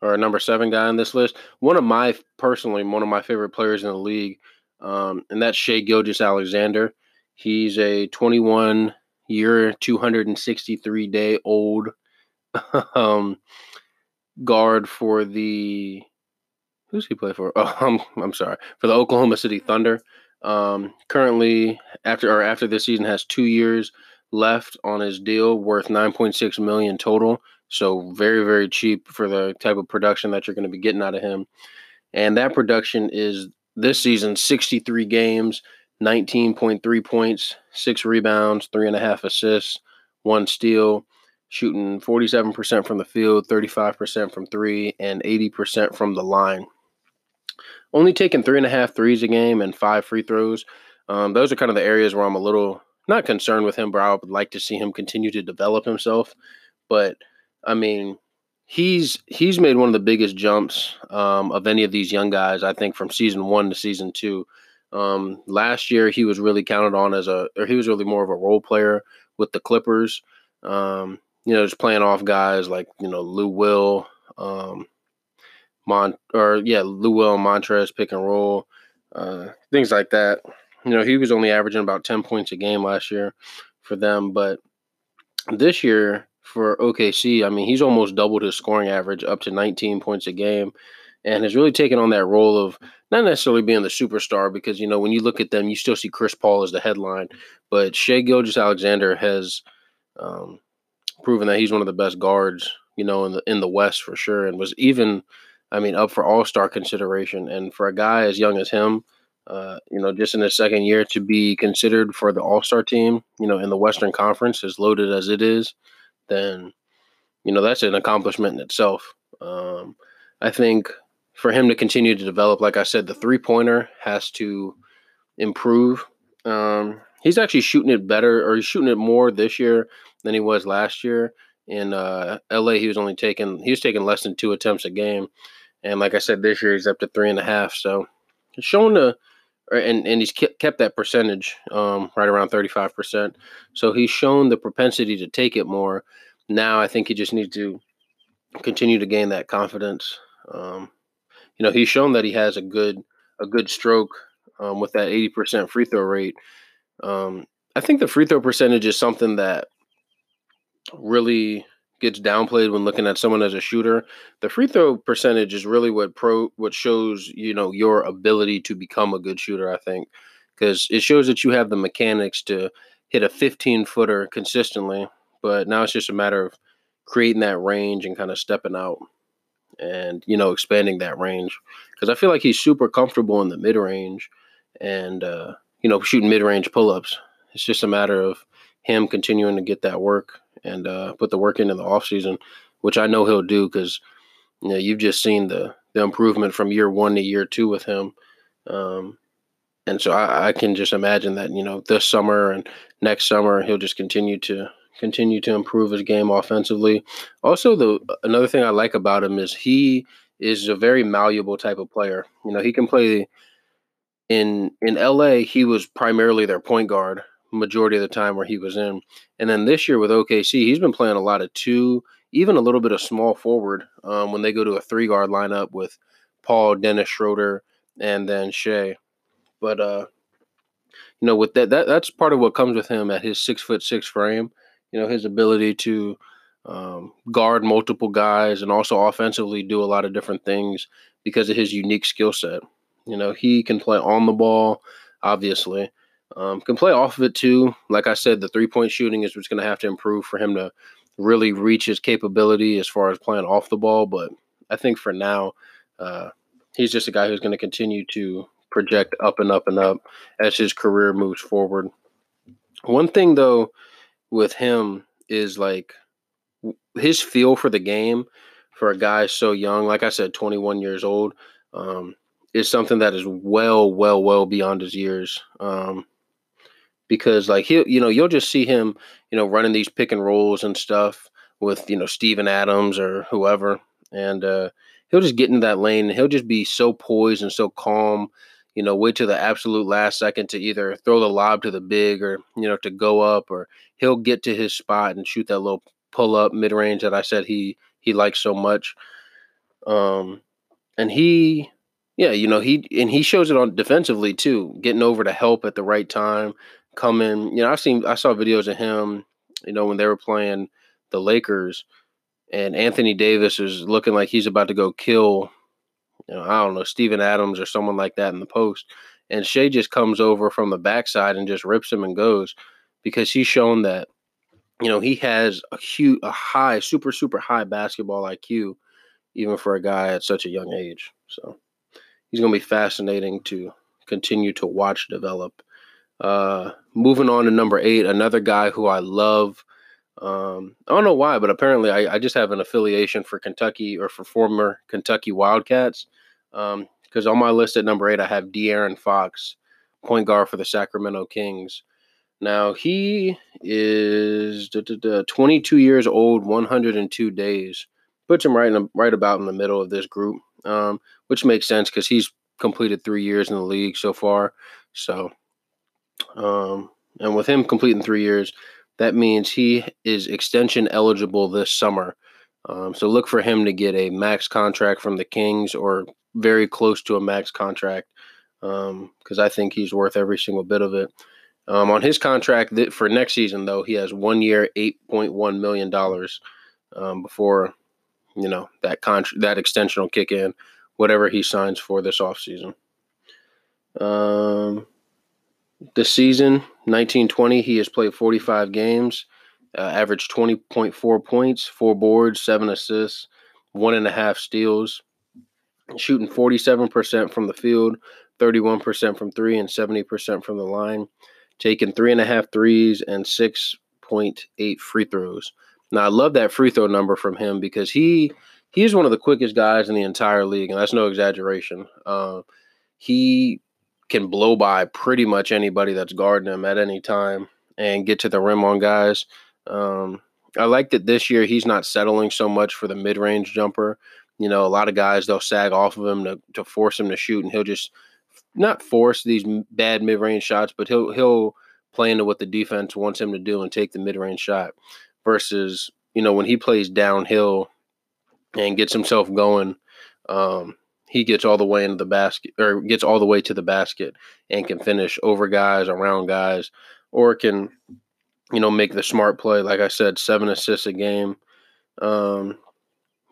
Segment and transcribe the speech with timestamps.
[0.00, 1.36] or number seven guy on this list.
[1.58, 4.38] One of my personally one of my favorite players in the league,
[4.80, 6.94] um, and that's Shai Gilgeous-Alexander.
[7.34, 8.94] He's a 21
[9.28, 11.90] year, 263 day old
[12.94, 13.36] um,
[14.42, 16.02] guard for the
[16.88, 17.52] who's he play for?
[17.56, 20.00] Oh, I'm I'm sorry for the Oklahoma City Thunder.
[20.42, 23.92] Um, currently, after or after this season, has two years
[24.32, 27.42] left on his deal, worth 9.6 million total.
[27.68, 31.02] So very very cheap for the type of production that you're going to be getting
[31.02, 31.46] out of him.
[32.12, 35.62] And that production is this season 63 games,
[36.02, 39.78] 19.3 points, six rebounds, three and a half assists,
[40.22, 41.06] one steal,
[41.48, 46.66] shooting 47% from the field, 35% from three, and 80% from the line.
[47.92, 50.64] Only taking three and a half threes a game and five free throws.
[51.08, 53.90] Um, those are kind of the areas where I'm a little not concerned with him,
[53.90, 56.34] but I would like to see him continue to develop himself.
[56.88, 57.16] But
[57.64, 58.16] I mean,
[58.66, 62.62] he's he's made one of the biggest jumps um, of any of these young guys.
[62.62, 64.46] I think from season one to season two.
[64.92, 68.24] Um, last year, he was really counted on as a, or he was really more
[68.24, 69.02] of a role player
[69.38, 70.22] with the Clippers.
[70.62, 74.06] Um, you know, just playing off guys like you know Lou Will,
[74.38, 74.86] um,
[75.86, 78.66] Mon or yeah and Montrez pick and roll,
[79.14, 80.40] uh, things like that.
[80.84, 83.34] You know, he was only averaging about ten points a game last year
[83.82, 84.60] for them, but
[85.50, 90.00] this year for OKC, I mean, he's almost doubled his scoring average up to 19
[90.00, 90.72] points a game
[91.24, 92.78] and has really taken on that role of
[93.10, 95.96] not necessarily being the superstar because, you know, when you look at them, you still
[95.96, 97.28] see Chris Paul as the headline.
[97.70, 99.62] But Shai Gilgeous-Alexander has
[100.18, 100.58] um,
[101.22, 104.02] proven that he's one of the best guards, you know, in the in the West
[104.02, 105.22] for sure, and was even,
[105.72, 107.48] I mean, up for All Star consideration.
[107.48, 109.04] And for a guy as young as him,
[109.46, 112.82] uh, you know, just in his second year to be considered for the All Star
[112.82, 115.74] team, you know, in the Western Conference, as loaded as it is,
[116.28, 116.72] then,
[117.44, 119.14] you know, that's an accomplishment in itself.
[119.40, 119.96] Um,
[120.40, 120.92] I think
[121.34, 124.74] for him to continue to develop, like I said, the three pointer has to
[125.38, 126.04] improve.
[126.44, 129.88] Um, he's actually shooting it better, or he's shooting it more this year
[130.22, 131.32] than he was last year.
[131.66, 134.90] In uh, LA, he was only taking he was taking less than two attempts a
[134.90, 135.28] game,
[135.82, 137.74] and like I said, this year he's up to three and a half.
[137.74, 138.06] So
[138.52, 139.16] he's shown the
[139.72, 143.34] and and he's kept that percentage um, right around 35%.
[143.74, 146.04] So he's shown the propensity to take it more.
[146.48, 147.80] Now I think he just needs to
[148.62, 150.18] continue to gain that confidence.
[150.52, 150.90] Um,
[151.58, 153.02] you know, he's shown that he has a good
[153.40, 154.10] a good stroke
[154.58, 156.34] um, with that 80% free throw rate.
[157.02, 159.68] Um, I think the free throw percentage is something that
[160.92, 161.64] really
[162.00, 164.04] gets downplayed when looking at someone as a shooter.
[164.40, 168.74] The free throw percentage is really what pro what shows you know your ability to
[168.74, 169.72] become a good shooter.
[169.72, 170.08] I think
[170.54, 172.70] because it shows that you have the mechanics to
[173.08, 175.08] hit a 15 footer consistently.
[175.42, 176.54] But now it's just a matter of
[177.06, 178.98] creating that range and kind of stepping out
[179.78, 181.58] and you know expanding that range
[181.94, 184.30] because I feel like he's super comfortable in the mid range
[184.80, 187.18] and uh, you know shooting mid range pull ups.
[187.52, 188.44] It's just a matter of
[188.82, 192.06] him continuing to get that work and uh, put the work in in the off
[192.06, 192.38] season,
[192.80, 194.00] which I know he'll do because
[194.62, 197.84] you know you've just seen the the improvement from year one to year two with
[197.84, 198.12] him.
[198.66, 199.18] Um,
[199.86, 202.68] and so I, I, can just imagine that you know this summer and
[203.00, 204.68] next summer he'll just continue to
[205.00, 207.02] continue to improve his game offensively.
[207.42, 210.06] Also, the another thing I like about him is he
[210.38, 212.26] is a very malleable type of player.
[212.44, 213.28] You know, he can play
[214.28, 215.36] in in LA.
[215.38, 217.22] He was primarily their point guard,
[217.52, 219.00] majority of the time where he was in.
[219.38, 222.60] And then this year with OKC, he's been playing a lot of two, even a
[222.60, 225.98] little bit of small forward um, when they go to a three guard lineup with
[226.42, 227.62] Paul, Dennis Schroeder,
[228.00, 228.96] and then Shai.
[229.60, 230.06] But uh,
[231.20, 233.62] you know, with that, that that's part of what comes with him at his six
[233.62, 234.50] foot six frame.
[234.92, 236.18] You know, his ability to
[236.66, 240.88] um, guard multiple guys and also offensively do a lot of different things
[241.24, 242.60] because of his unique skill set.
[243.06, 244.82] You know, he can play on the ball,
[245.22, 245.90] obviously,
[246.36, 247.74] um, can play off of it too.
[247.88, 250.38] Like I said, the three point shooting is what's going to have to improve for
[250.38, 250.70] him to
[251.18, 254.06] really reach his capability as far as playing off the ball.
[254.06, 254.30] But
[254.70, 255.52] I think for now,
[255.98, 256.30] uh,
[256.76, 259.98] he's just a guy who's going to continue to project up and up and up
[260.40, 261.88] as his career moves forward.
[262.84, 263.72] One thing though
[264.30, 265.92] with him is like
[266.94, 268.24] his feel for the game
[268.72, 271.34] for a guy so young, like I said, 21 years old,
[271.74, 272.14] um,
[272.54, 275.40] is something that is well, well, well beyond his years.
[275.60, 276.06] Um,
[277.10, 278.96] because like he'll you know you'll just see him
[279.30, 283.24] you know running these pick and rolls and stuff with you know Steven Adams or
[283.30, 283.80] whoever,
[284.12, 284.70] and uh,
[285.10, 288.28] he'll just get in that lane and he'll just be so poised and so calm.
[288.76, 291.80] You know, wait to the absolute last second to either throw the lob to the
[291.80, 295.48] big or you know to go up, or he'll get to his spot and shoot
[295.48, 295.82] that little
[296.12, 298.94] pull up mid range that I said he he likes so much.
[299.86, 300.42] Um,
[300.98, 301.70] and he
[302.16, 305.64] yeah, you know, he and he shows it on defensively too, getting over to help
[305.64, 306.52] at the right time,
[307.00, 307.56] coming.
[307.56, 309.24] You know, I've seen I saw videos of him.
[309.66, 310.68] You know, when they were playing
[311.10, 311.84] the Lakers,
[312.52, 315.50] and Anthony Davis is looking like he's about to go kill.
[316.28, 318.86] You know, I don't know Steven Adams or someone like that in the post,
[319.30, 322.54] and Shai just comes over from the backside and just rips him and goes
[323.02, 324.08] because he's shown that
[324.82, 328.76] you know he has a huge, a high, super, super high basketball IQ,
[329.34, 331.12] even for a guy at such a young age.
[331.28, 331.56] So
[332.30, 333.72] he's going to be fascinating to
[334.06, 335.62] continue to watch develop.
[336.20, 339.64] Uh, moving on to number eight, another guy who I love.
[340.20, 343.96] Um, I don't know why, but apparently I, I, just have an affiliation for Kentucky
[343.96, 346.06] or for former Kentucky Wildcats.
[346.50, 349.56] Because um, on my list at number eight, I have De'Aaron Fox,
[350.04, 351.82] point guard for the Sacramento Kings.
[352.42, 357.86] Now he is 22 years old, 102 days.
[358.28, 361.66] Puts him right in right about in the middle of this group, um, which makes
[361.66, 364.52] sense because he's completed three years in the league so far.
[364.92, 365.30] So
[366.36, 366.90] um,
[367.20, 368.52] and with him completing three years,
[368.98, 372.16] that means he is extension eligible this summer.
[372.68, 376.04] Um, so look for him to get a max contract from the Kings or
[376.34, 378.08] very close to a max contract
[378.60, 381.10] because um, I think he's worth every single bit of it.
[381.66, 385.32] Um, on his contract th- for next season, though, he has one year, eight point
[385.32, 386.40] one million dollars
[386.96, 387.74] um, before
[388.36, 390.52] you know that contract that extension will kick in,
[390.96, 392.74] whatever he signs for this offseason.
[394.00, 394.86] Um,
[395.94, 396.54] this season,
[396.84, 399.26] 1920, he has played 45 games,
[399.76, 403.28] uh, averaged 20.4 points, four boards, seven assists,
[403.72, 405.02] one and a half steals,
[405.96, 407.96] shooting 47% from the field,
[408.38, 411.06] 31% from three, and 70% from the line,
[411.58, 415.52] taking three and a half threes and 6.8 free throws.
[415.92, 418.32] Now, I love that free throw number from him because he
[418.70, 421.86] he's one of the quickest guys in the entire league, and that's no exaggeration.
[422.06, 422.42] Uh,
[422.96, 423.60] he
[424.10, 427.48] can blow by pretty much anybody that's guarding him at any time
[427.78, 429.24] and get to the rim on guys.
[429.66, 430.20] Um,
[430.58, 433.98] I like that this year he's not settling so much for the mid range jumper.
[434.38, 437.08] You know, a lot of guys they'll sag off of him to, to force him
[437.10, 437.90] to shoot, and he'll just
[438.54, 441.54] not force these bad mid range shots, but he'll he'll
[441.92, 444.72] play into what the defense wants him to do and take the mid range shot.
[445.24, 447.70] Versus, you know, when he plays downhill
[448.56, 449.76] and gets himself going,
[450.28, 450.76] um,
[451.10, 453.62] he gets all the way into the basket or gets all the way to the
[453.62, 454.14] basket
[454.48, 456.70] and can finish over guys, around guys,
[457.10, 457.68] or can,
[458.52, 459.60] you know, make the smart play.
[459.60, 461.34] Like I said, seven assists a game.
[462.00, 462.58] Um,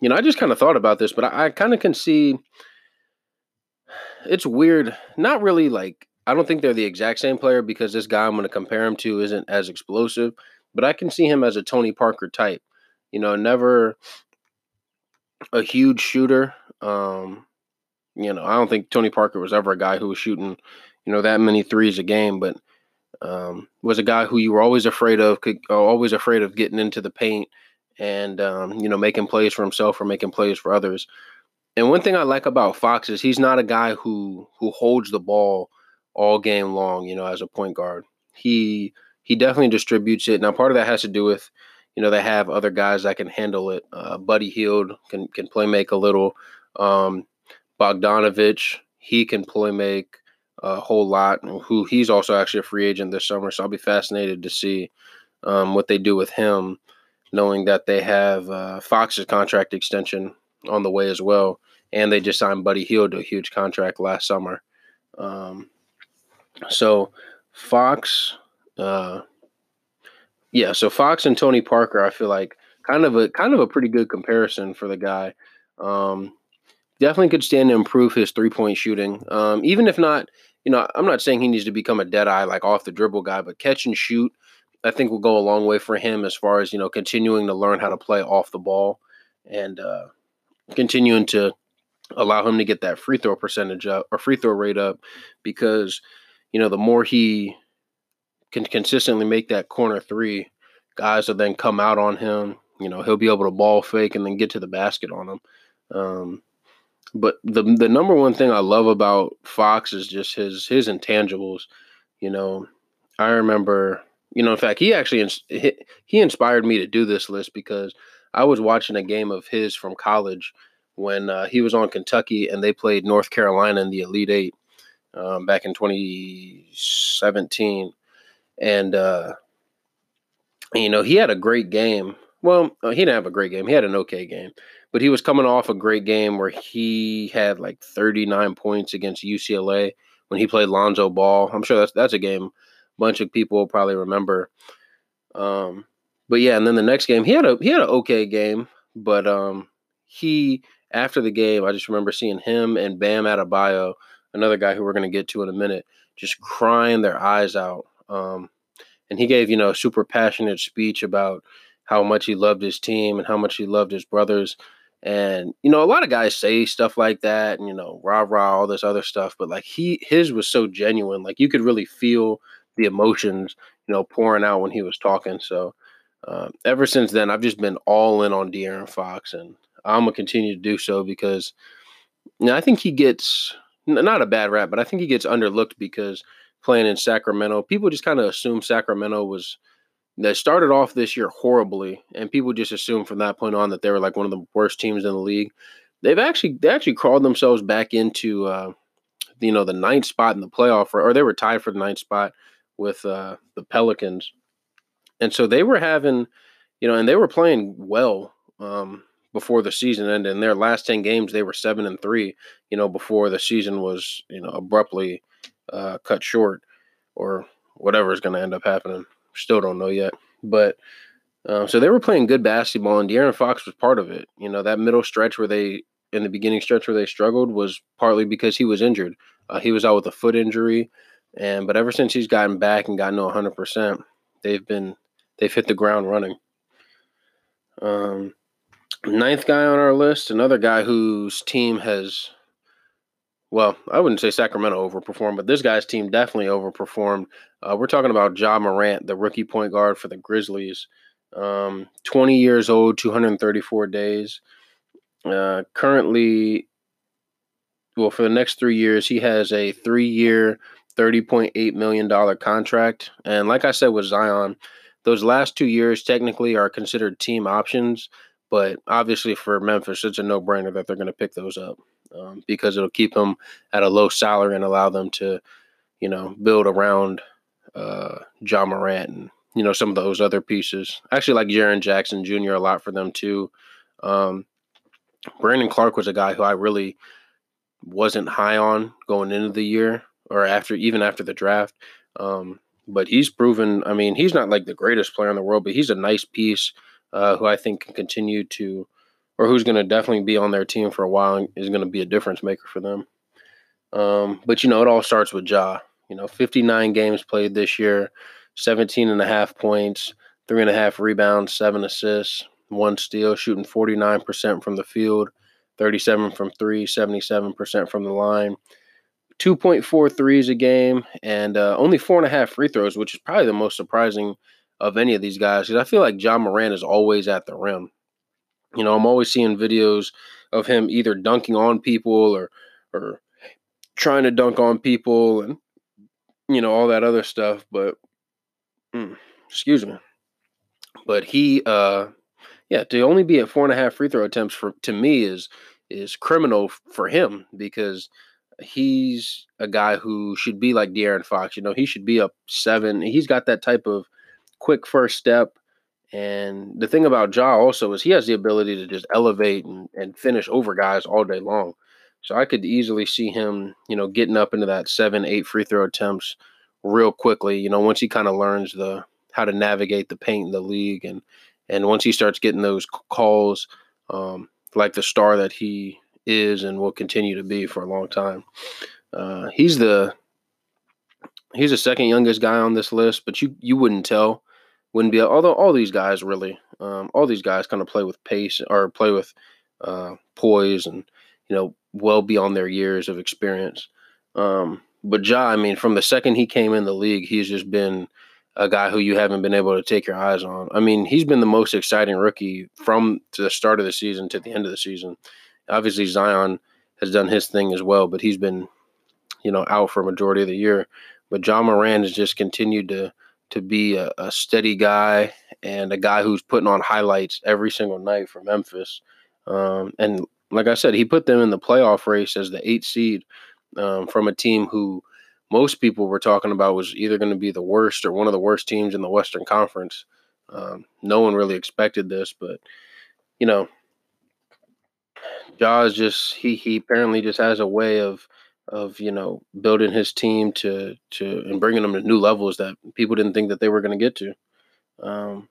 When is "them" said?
273.14-273.36, 274.88-275.10, 282.92-283.12, 302.80-303.06, 421.26-421.40, 441.82-441.94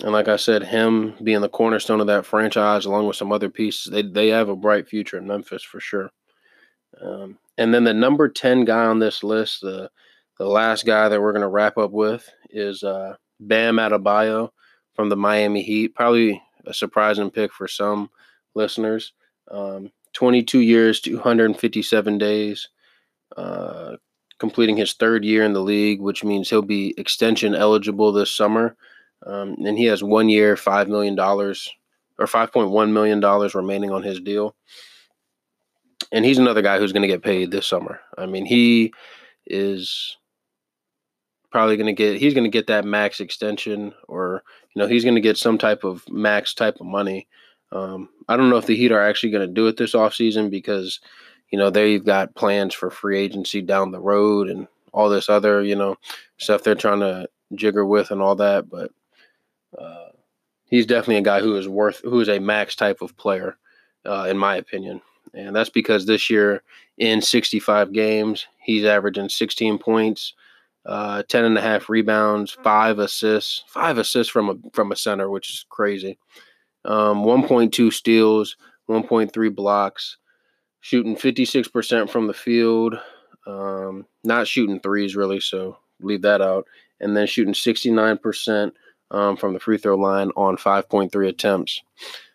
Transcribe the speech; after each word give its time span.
and 0.00 0.12
like 0.12 0.28
I 0.28 0.36
said, 0.36 0.64
him 0.64 1.14
being 1.22 1.40
the 1.40 1.48
cornerstone 1.48 2.00
of 2.00 2.08
that 2.08 2.26
franchise, 2.26 2.84
along 2.84 3.06
with 3.06 3.16
some 3.16 3.32
other 3.32 3.48
pieces, 3.48 3.92
they 3.92 4.02
they 4.02 4.28
have 4.28 4.48
a 4.48 4.56
bright 4.56 4.88
future 4.88 5.18
in 5.18 5.26
Memphis 5.26 5.62
for 5.62 5.80
sure. 5.80 6.10
Um, 7.00 7.38
and 7.56 7.72
then 7.72 7.84
the 7.84 7.94
number 7.94 8.28
ten 8.28 8.64
guy 8.64 8.84
on 8.86 8.98
this 8.98 9.22
list, 9.22 9.60
the 9.60 9.90
the 10.38 10.46
last 10.46 10.84
guy 10.84 11.08
that 11.08 11.20
we're 11.20 11.32
going 11.32 11.42
to 11.42 11.48
wrap 11.48 11.78
up 11.78 11.92
with 11.92 12.28
is 12.50 12.82
uh, 12.82 13.14
Bam 13.38 13.76
Adebayo 13.76 14.50
from 14.94 15.08
the 15.08 15.16
Miami 15.16 15.62
Heat. 15.62 15.94
Probably 15.94 16.42
a 16.66 16.74
surprising 16.74 17.30
pick 17.30 17.52
for 17.52 17.68
some 17.68 18.10
listeners. 18.54 19.12
Um, 19.50 19.92
22 20.14 20.60
years, 20.60 21.00
257 21.00 22.18
days, 22.18 22.68
uh, 23.36 23.96
completing 24.38 24.76
his 24.76 24.94
third 24.94 25.24
year 25.24 25.44
in 25.44 25.52
the 25.52 25.60
league, 25.60 26.00
which 26.00 26.24
means 26.24 26.48
he'll 26.48 26.62
be 26.62 26.94
extension 26.96 27.54
eligible 27.54 28.12
this 28.12 28.34
summer. 28.34 28.76
Um, 29.26 29.56
and 29.64 29.78
he 29.78 29.84
has 29.86 30.02
one 30.02 30.28
year, 30.28 30.54
$5 30.54 30.88
million 30.88 31.18
or 31.18 31.54
$5.1 32.26 32.92
million 32.92 33.50
remaining 33.54 33.90
on 33.90 34.02
his 34.02 34.20
deal. 34.20 34.54
And 36.12 36.24
he's 36.24 36.38
another 36.38 36.62
guy 36.62 36.78
who's 36.78 36.92
going 36.92 37.02
to 37.02 37.08
get 37.08 37.22
paid 37.22 37.50
this 37.50 37.66
summer. 37.66 38.00
I 38.16 38.26
mean, 38.26 38.44
he 38.44 38.92
is 39.46 40.16
probably 41.50 41.76
going 41.76 41.86
to 41.86 41.92
get 41.92 42.20
he's 42.20 42.34
going 42.34 42.44
to 42.44 42.50
get 42.50 42.66
that 42.66 42.84
max 42.84 43.20
extension 43.20 43.94
or 44.08 44.42
you 44.74 44.82
know 44.82 44.88
he's 44.88 45.04
going 45.04 45.14
to 45.14 45.20
get 45.20 45.36
some 45.36 45.56
type 45.56 45.84
of 45.84 46.02
max 46.10 46.52
type 46.52 46.80
of 46.80 46.86
money 46.86 47.28
um, 47.74 48.08
I 48.28 48.36
don't 48.36 48.50
know 48.50 48.56
if 48.56 48.66
the 48.66 48.76
Heat 48.76 48.92
are 48.92 49.02
actually 49.02 49.30
going 49.30 49.46
to 49.46 49.52
do 49.52 49.66
it 49.66 49.76
this 49.76 49.94
offseason 49.94 50.50
because, 50.50 51.00
you 51.50 51.58
know, 51.58 51.70
they've 51.70 52.04
got 52.04 52.34
plans 52.34 52.72
for 52.74 52.90
free 52.90 53.18
agency 53.18 53.60
down 53.60 53.90
the 53.90 54.00
road 54.00 54.48
and 54.48 54.68
all 54.92 55.08
this 55.08 55.28
other, 55.28 55.62
you 55.62 55.74
know, 55.74 55.96
stuff 56.38 56.62
they're 56.62 56.74
trying 56.74 57.00
to 57.00 57.28
jigger 57.54 57.84
with 57.84 58.10
and 58.10 58.22
all 58.22 58.36
that. 58.36 58.70
But 58.70 58.92
uh, 59.76 60.10
he's 60.70 60.86
definitely 60.86 61.16
a 61.16 61.22
guy 61.22 61.40
who 61.40 61.56
is 61.56 61.68
worth, 61.68 62.00
who 62.04 62.20
is 62.20 62.28
a 62.28 62.38
max 62.38 62.76
type 62.76 63.02
of 63.02 63.16
player, 63.16 63.56
uh, 64.06 64.26
in 64.28 64.38
my 64.38 64.56
opinion. 64.56 65.02
And 65.34 65.54
that's 65.54 65.70
because 65.70 66.06
this 66.06 66.30
year 66.30 66.62
in 66.96 67.20
65 67.20 67.92
games, 67.92 68.46
he's 68.62 68.84
averaging 68.84 69.28
16 69.28 69.78
points, 69.78 70.34
uh, 70.86 71.24
10 71.28 71.44
and 71.44 71.58
a 71.58 71.60
half 71.60 71.88
rebounds, 71.88 72.52
five 72.62 73.00
assists, 73.00 73.64
five 73.66 73.98
assists 73.98 74.30
from 74.30 74.50
a 74.50 74.54
from 74.72 74.92
a 74.92 74.96
center, 74.96 75.28
which 75.28 75.50
is 75.50 75.66
crazy. 75.68 76.18
Um, 76.84 77.24
1.2 77.24 77.92
steals, 77.92 78.56
1.3 78.88 79.54
blocks, 79.54 80.18
shooting 80.80 81.16
56% 81.16 82.10
from 82.10 82.26
the 82.26 82.34
field, 82.34 82.98
um, 83.46 84.06
not 84.22 84.46
shooting 84.46 84.80
threes 84.80 85.16
really, 85.16 85.40
so 85.40 85.78
leave 86.00 86.22
that 86.22 86.42
out, 86.42 86.66
and 87.00 87.16
then 87.16 87.26
shooting 87.26 87.54
69% 87.54 88.72
um, 89.10 89.36
from 89.36 89.54
the 89.54 89.60
free 89.60 89.78
throw 89.78 89.96
line 89.96 90.30
on 90.36 90.56
5.3 90.56 91.28
attempts. 91.28 91.82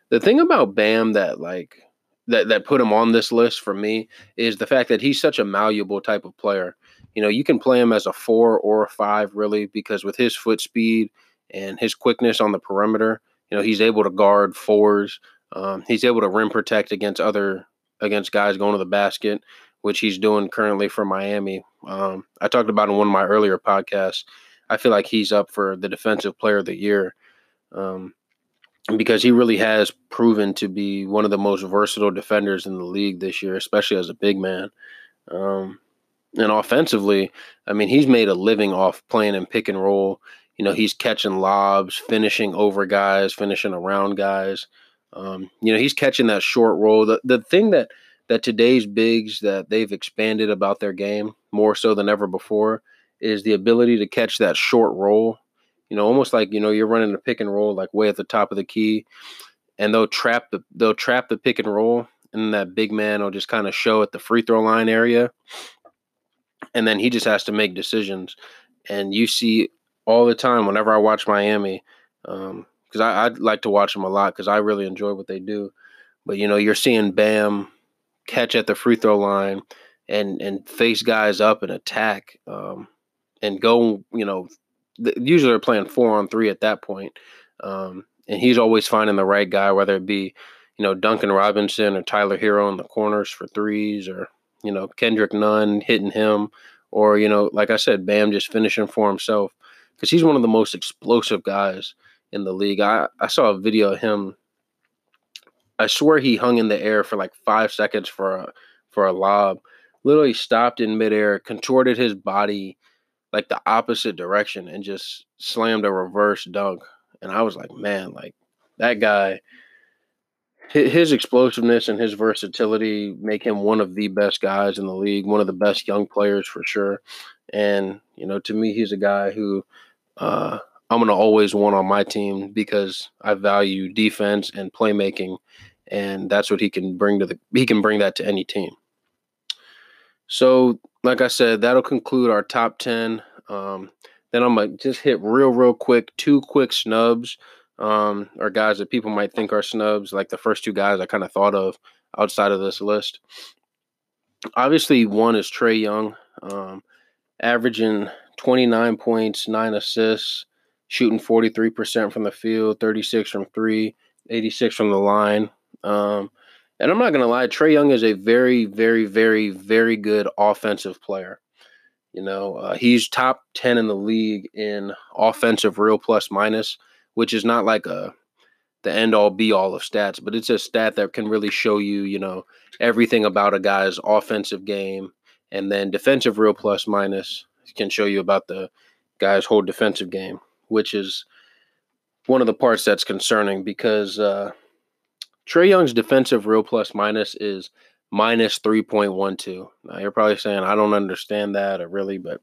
The 0.09 0.19
thing 0.19 0.39
about 0.39 0.73
Bam 0.75 1.13
that 1.13 1.39
like 1.39 1.83
that 2.27 2.47
that 2.47 2.65
put 2.65 2.81
him 2.81 2.93
on 2.93 3.11
this 3.11 3.31
list 3.31 3.61
for 3.61 3.73
me 3.73 4.07
is 4.37 4.57
the 4.57 4.67
fact 4.67 4.89
that 4.89 5.01
he's 5.01 5.21
such 5.21 5.39
a 5.39 5.45
malleable 5.45 6.01
type 6.01 6.25
of 6.25 6.37
player. 6.37 6.75
You 7.15 7.21
know, 7.21 7.27
you 7.27 7.43
can 7.43 7.59
play 7.59 7.79
him 7.79 7.91
as 7.91 8.05
a 8.05 8.13
four 8.13 8.59
or 8.59 8.83
a 8.83 8.89
five, 8.89 9.33
really, 9.33 9.65
because 9.67 10.03
with 10.03 10.15
his 10.15 10.35
foot 10.35 10.61
speed 10.61 11.09
and 11.51 11.79
his 11.79 11.95
quickness 11.95 12.39
on 12.39 12.51
the 12.51 12.59
perimeter, 12.59 13.21
you 13.49 13.57
know, 13.57 13.63
he's 13.63 13.81
able 13.81 14.03
to 14.03 14.09
guard 14.09 14.55
fours. 14.55 15.19
Um, 15.53 15.83
he's 15.87 16.03
able 16.03 16.21
to 16.21 16.29
rim 16.29 16.49
protect 16.49 16.91
against 16.91 17.21
other 17.21 17.65
against 18.01 18.31
guys 18.31 18.57
going 18.57 18.73
to 18.73 18.77
the 18.77 18.85
basket, 18.85 19.41
which 19.81 19.99
he's 19.99 20.17
doing 20.17 20.49
currently 20.49 20.87
for 20.87 21.03
Miami. 21.05 21.63
Um, 21.87 22.25
I 22.41 22.47
talked 22.47 22.69
about 22.69 22.89
in 22.89 22.95
one 22.95 23.07
of 23.07 23.13
my 23.13 23.25
earlier 23.25 23.57
podcasts. 23.57 24.23
I 24.69 24.77
feel 24.77 24.91
like 24.91 25.07
he's 25.07 25.31
up 25.31 25.51
for 25.51 25.75
the 25.75 25.89
defensive 25.89 26.37
player 26.37 26.57
of 26.57 26.65
the 26.65 26.75
year. 26.75 27.15
Um, 27.71 28.13
because 28.97 29.21
he 29.21 29.31
really 29.31 29.57
has 29.57 29.91
proven 30.09 30.53
to 30.55 30.67
be 30.67 31.05
one 31.05 31.25
of 31.25 31.31
the 31.31 31.37
most 31.37 31.63
versatile 31.63 32.11
defenders 32.11 32.65
in 32.65 32.77
the 32.77 32.83
league 32.83 33.19
this 33.19 33.41
year, 33.41 33.55
especially 33.55 33.97
as 33.97 34.09
a 34.09 34.15
big 34.15 34.37
man. 34.37 34.69
Um, 35.29 35.79
and 36.35 36.51
offensively, 36.51 37.31
I 37.67 37.73
mean, 37.73 37.89
he's 37.89 38.07
made 38.07 38.29
a 38.29 38.33
living 38.33 38.73
off 38.73 39.03
playing 39.09 39.35
in 39.35 39.45
pick 39.45 39.67
and 39.67 39.81
roll. 39.81 40.21
You 40.59 40.65
know, 40.65 40.73
he's 40.73 40.93
catching 40.93 41.39
lobs, 41.39 41.95
finishing 41.95 42.53
over 42.53 42.85
guys, 42.85 43.33
finishing 43.33 43.73
around 43.73 44.15
guys. 44.15 44.67
Um, 45.13 45.49
you 45.61 45.71
know, 45.71 45.79
he's 45.79 45.93
catching 45.93 46.27
that 46.27 46.43
short 46.43 46.77
roll. 46.77 47.05
The 47.05 47.21
the 47.23 47.41
thing 47.41 47.69
that 47.69 47.91
that 48.27 48.43
today's 48.43 48.85
bigs 48.85 49.39
that 49.39 49.69
they've 49.69 49.93
expanded 49.93 50.49
about 50.49 50.81
their 50.81 50.91
game 50.91 51.31
more 51.53 51.75
so 51.75 51.95
than 51.95 52.09
ever 52.09 52.27
before 52.27 52.83
is 53.21 53.43
the 53.43 53.53
ability 53.53 53.99
to 53.99 54.05
catch 54.05 54.37
that 54.39 54.57
short 54.57 54.93
roll. 54.97 55.37
You 55.89 55.95
know, 55.95 56.05
almost 56.05 56.33
like 56.33 56.51
you 56.51 56.59
know 56.59 56.71
you're 56.71 56.87
running 56.87 57.15
a 57.15 57.19
pick 57.19 57.39
and 57.39 57.49
roll 57.49 57.73
like 57.73 57.93
way 57.93 58.09
at 58.09 58.17
the 58.17 58.25
top 58.25 58.51
of 58.51 58.57
the 58.57 58.65
key, 58.65 59.05
and 59.77 59.93
they'll 59.93 60.07
trap 60.07 60.51
the 60.51 60.61
they'll 60.75 60.93
trap 60.93 61.29
the 61.29 61.37
pick 61.37 61.59
and 61.59 61.73
roll, 61.73 62.05
and 62.33 62.53
that 62.53 62.75
big 62.75 62.91
man 62.91 63.23
will 63.23 63.31
just 63.31 63.47
kind 63.47 63.65
of 63.65 63.73
show 63.73 64.01
at 64.01 64.11
the 64.11 64.19
free 64.19 64.41
throw 64.41 64.59
line 64.59 64.89
area, 64.89 65.31
and 66.73 66.85
then 66.85 66.99
he 66.99 67.09
just 67.09 67.25
has 67.25 67.45
to 67.45 67.53
make 67.53 67.75
decisions. 67.75 68.35
And 68.89 69.13
you 69.13 69.25
see 69.25 69.69
all 70.09 70.25
the 70.25 70.33
time 70.33 70.65
whenever 70.65 70.91
I 70.91 70.97
watch 70.97 71.27
Miami, 71.27 71.83
because 72.23 72.49
um, 72.49 72.65
I, 72.99 73.25
I 73.25 73.27
like 73.27 73.61
to 73.61 73.69
watch 73.69 73.93
them 73.93 74.03
a 74.03 74.09
lot 74.09 74.33
because 74.33 74.47
I 74.47 74.57
really 74.57 74.87
enjoy 74.87 75.13
what 75.13 75.27
they 75.27 75.39
do. 75.39 75.71
But 76.25 76.39
you 76.39 76.47
know, 76.47 76.55
you're 76.55 76.73
seeing 76.73 77.11
Bam 77.11 77.67
catch 78.25 78.55
at 78.55 78.65
the 78.65 78.73
free 78.73 78.95
throw 78.95 79.19
line 79.19 79.61
and 80.07 80.41
and 80.41 80.67
face 80.67 81.03
guys 81.03 81.39
up 81.39 81.61
and 81.61 81.71
attack 81.71 82.39
um, 82.47 82.87
and 83.43 83.61
go. 83.61 84.03
You 84.11 84.25
know, 84.25 84.49
usually 84.97 85.51
they're 85.51 85.59
playing 85.59 85.85
four 85.85 86.17
on 86.17 86.27
three 86.27 86.49
at 86.49 86.61
that 86.61 86.81
point. 86.81 87.13
Um, 87.63 88.05
and 88.27 88.41
he's 88.41 88.57
always 88.57 88.87
finding 88.87 89.15
the 89.15 89.25
right 89.25 89.49
guy, 89.49 89.71
whether 89.73 89.97
it 89.97 90.07
be 90.07 90.33
you 90.79 90.83
know 90.83 90.95
Duncan 90.95 91.31
Robinson 91.31 91.95
or 91.95 92.01
Tyler 92.01 92.39
Herro 92.39 92.71
in 92.71 92.77
the 92.77 92.83
corners 92.83 93.29
for 93.29 93.45
threes, 93.45 94.09
or 94.09 94.27
you 94.63 94.71
know 94.71 94.87
Kendrick 94.87 95.33
Nunn 95.33 95.81
hitting 95.81 96.09
him, 96.09 96.49
or 96.89 97.19
you 97.19 97.29
know, 97.29 97.51
like 97.53 97.69
I 97.69 97.75
said, 97.75 98.07
Bam 98.07 98.31
just 98.31 98.51
finishing 98.51 98.87
for 98.87 99.07
himself 99.07 99.51
because 99.99 100.09
he's 100.09 100.23
one 100.23 100.37
of 100.37 100.41
the 100.41 100.47
most 100.47 100.73
explosive 100.73 101.43
guys 101.43 101.93
in 102.31 102.45
the 102.45 102.53
league. 102.53 102.79
I, 102.79 103.07
I 103.19 103.27
saw 103.27 103.49
a 103.49 103.59
video 103.59 103.93
of 103.93 103.99
him. 103.99 104.35
I 105.77 105.87
swear 105.87 106.19
he 106.19 106.37
hung 106.37 106.57
in 106.57 106.69
the 106.69 106.81
air 106.81 107.03
for 107.03 107.17
like 107.17 107.33
five 107.45 107.71
seconds 107.73 108.07
for 108.07 108.37
a 108.37 108.53
for 108.91 109.05
a 109.05 109.13
lob. 109.13 109.59
Literally 110.03 110.33
stopped 110.33 110.79
in 110.79 110.97
midair, 110.97 111.39
contorted 111.39 111.97
his 111.97 112.15
body 112.15 112.77
like 113.33 113.49
the 113.49 113.61
opposite 113.65 114.15
direction, 114.15 114.67
and 114.67 114.83
just 114.83 115.25
slammed 115.37 115.85
a 115.85 115.91
reverse 115.91 116.45
dunk. 116.45 116.81
And 117.21 117.31
I 117.31 117.41
was 117.41 117.55
like, 117.55 117.71
man, 117.71 118.11
like 118.11 118.35
that 118.77 118.99
guy 118.99 119.41
his 120.69 121.11
explosiveness 121.11 121.87
and 121.87 121.99
his 121.99 122.13
versatility 122.13 123.15
make 123.19 123.43
him 123.43 123.59
one 123.59 123.81
of 123.81 123.95
the 123.95 124.07
best 124.07 124.39
guys 124.39 124.77
in 124.77 124.85
the 124.85 124.95
league, 124.95 125.25
one 125.25 125.41
of 125.41 125.47
the 125.47 125.53
best 125.53 125.87
young 125.87 126.05
players 126.05 126.47
for 126.47 126.61
sure. 126.63 127.01
And 127.51 127.99
you 128.15 128.27
know, 128.27 128.39
to 128.41 128.53
me, 128.53 128.73
he's 128.73 128.91
a 128.91 128.97
guy 128.97 129.31
who 129.31 129.65
uh, 130.19 130.59
I'm 130.89 130.99
gonna 130.99 131.15
always 131.15 131.55
want 131.55 131.75
on 131.75 131.87
my 131.87 132.03
team 132.03 132.51
because 132.51 133.09
I 133.21 133.33
value 133.33 133.93
defense 133.93 134.51
and 134.53 134.71
playmaking, 134.73 135.37
and 135.87 136.29
that's 136.29 136.51
what 136.51 136.59
he 136.59 136.69
can 136.69 136.97
bring 136.97 137.19
to 137.19 137.25
the. 137.25 137.39
He 137.53 137.65
can 137.65 137.81
bring 137.81 137.99
that 137.99 138.15
to 138.17 138.25
any 138.25 138.43
team. 138.43 138.71
So, 140.27 140.79
like 141.03 141.21
I 141.21 141.27
said, 141.27 141.61
that'll 141.61 141.81
conclude 141.81 142.29
our 142.29 142.43
top 142.43 142.79
ten. 142.79 143.21
Um, 143.49 143.91
then 144.31 144.43
I'm 144.43 144.55
gonna 144.55 144.77
just 144.77 145.01
hit 145.01 145.19
real, 145.21 145.49
real 145.49 145.73
quick 145.73 146.15
two 146.17 146.41
quick 146.41 146.71
snubs 146.73 147.37
um, 147.79 148.29
or 148.37 148.49
guys 148.49 148.77
that 148.77 148.89
people 148.91 149.09
might 149.09 149.33
think 149.33 149.51
are 149.53 149.63
snubs, 149.63 150.13
like 150.13 150.29
the 150.29 150.37
first 150.37 150.63
two 150.63 150.73
guys 150.73 150.99
I 150.99 151.05
kind 151.05 151.23
of 151.23 151.31
thought 151.31 151.55
of 151.55 151.79
outside 152.17 152.51
of 152.51 152.59
this 152.59 152.81
list. 152.81 153.19
Obviously, 154.55 155.05
one 155.05 155.35
is 155.35 155.49
Trae 155.49 155.79
Young, 155.79 156.15
um, 156.43 156.83
averaging 157.41 158.09
29 158.39 158.97
points, 158.97 159.47
nine 159.47 159.73
assists, 159.73 160.45
shooting 160.87 161.19
43% 161.19 162.11
from 162.11 162.23
the 162.23 162.31
field, 162.31 162.79
36 162.79 163.29
from 163.29 163.45
three, 163.53 163.95
86 164.29 164.75
from 164.75 164.89
the 164.89 164.97
line. 164.97 165.49
Um, 165.83 166.31
and 166.79 166.89
I'm 166.89 166.97
not 166.97 167.11
going 167.11 167.21
to 167.21 167.27
lie, 167.27 167.47
Trae 167.47 167.73
Young 167.73 167.91
is 167.91 168.03
a 168.03 168.13
very, 168.13 168.65
very, 168.65 169.05
very, 169.05 169.49
very 169.49 169.97
good 169.97 170.27
offensive 170.37 171.01
player. 171.01 171.39
You 172.13 172.23
know, 172.23 172.55
uh, 172.55 172.75
he's 172.75 173.07
top 173.07 173.41
10 173.53 173.77
in 173.77 173.87
the 173.87 173.95
league 173.95 174.49
in 174.53 174.93
offensive 175.15 175.77
real 175.77 175.99
plus 175.99 176.31
minus 176.31 176.77
which 177.19 177.33
is 177.33 177.43
not 177.43 177.65
like 177.65 177.85
a 177.85 178.13
the 178.83 178.93
end 178.93 179.13
all 179.13 179.29
be 179.29 179.51
all 179.51 179.75
of 179.75 179.81
stats, 179.81 180.23
but 180.23 180.33
it's 180.33 180.49
a 180.49 180.57
stat 180.57 180.95
that 180.95 181.11
can 181.11 181.27
really 181.27 181.49
show 181.49 181.79
you, 181.79 182.03
you 182.03 182.17
know, 182.17 182.45
everything 182.79 183.25
about 183.25 183.53
a 183.53 183.59
guy's 183.59 183.99
offensive 184.05 184.63
game. 184.63 185.11
And 185.51 185.69
then 185.69 185.91
defensive 185.91 186.39
real 186.39 186.53
plus 186.53 186.87
minus 186.87 187.45
can 187.75 187.89
show 187.89 188.05
you 188.05 188.19
about 188.19 188.47
the 188.47 188.69
guy's 189.19 189.45
whole 189.45 189.61
defensive 189.61 190.09
game, 190.09 190.39
which 190.67 190.93
is 190.93 191.25
one 192.25 192.41
of 192.41 192.47
the 192.47 192.53
parts 192.53 192.85
that's 192.85 193.03
concerning 193.03 193.63
because 193.63 194.19
uh, 194.19 194.51
Trae 195.47 195.69
Young's 195.69 195.93
defensive 195.93 196.45
real 196.45 196.63
plus 196.63 196.93
minus 196.93 197.35
is 197.35 197.71
minus 198.11 198.59
3.12. 198.59 199.67
Now 199.83 199.97
you're 199.99 200.11
probably 200.11 200.37
saying, 200.37 200.59
I 200.59 200.75
don't 200.75 200.93
understand 200.93 201.55
that 201.55 201.81
or 201.81 201.87
really, 201.87 202.17
but 202.17 202.41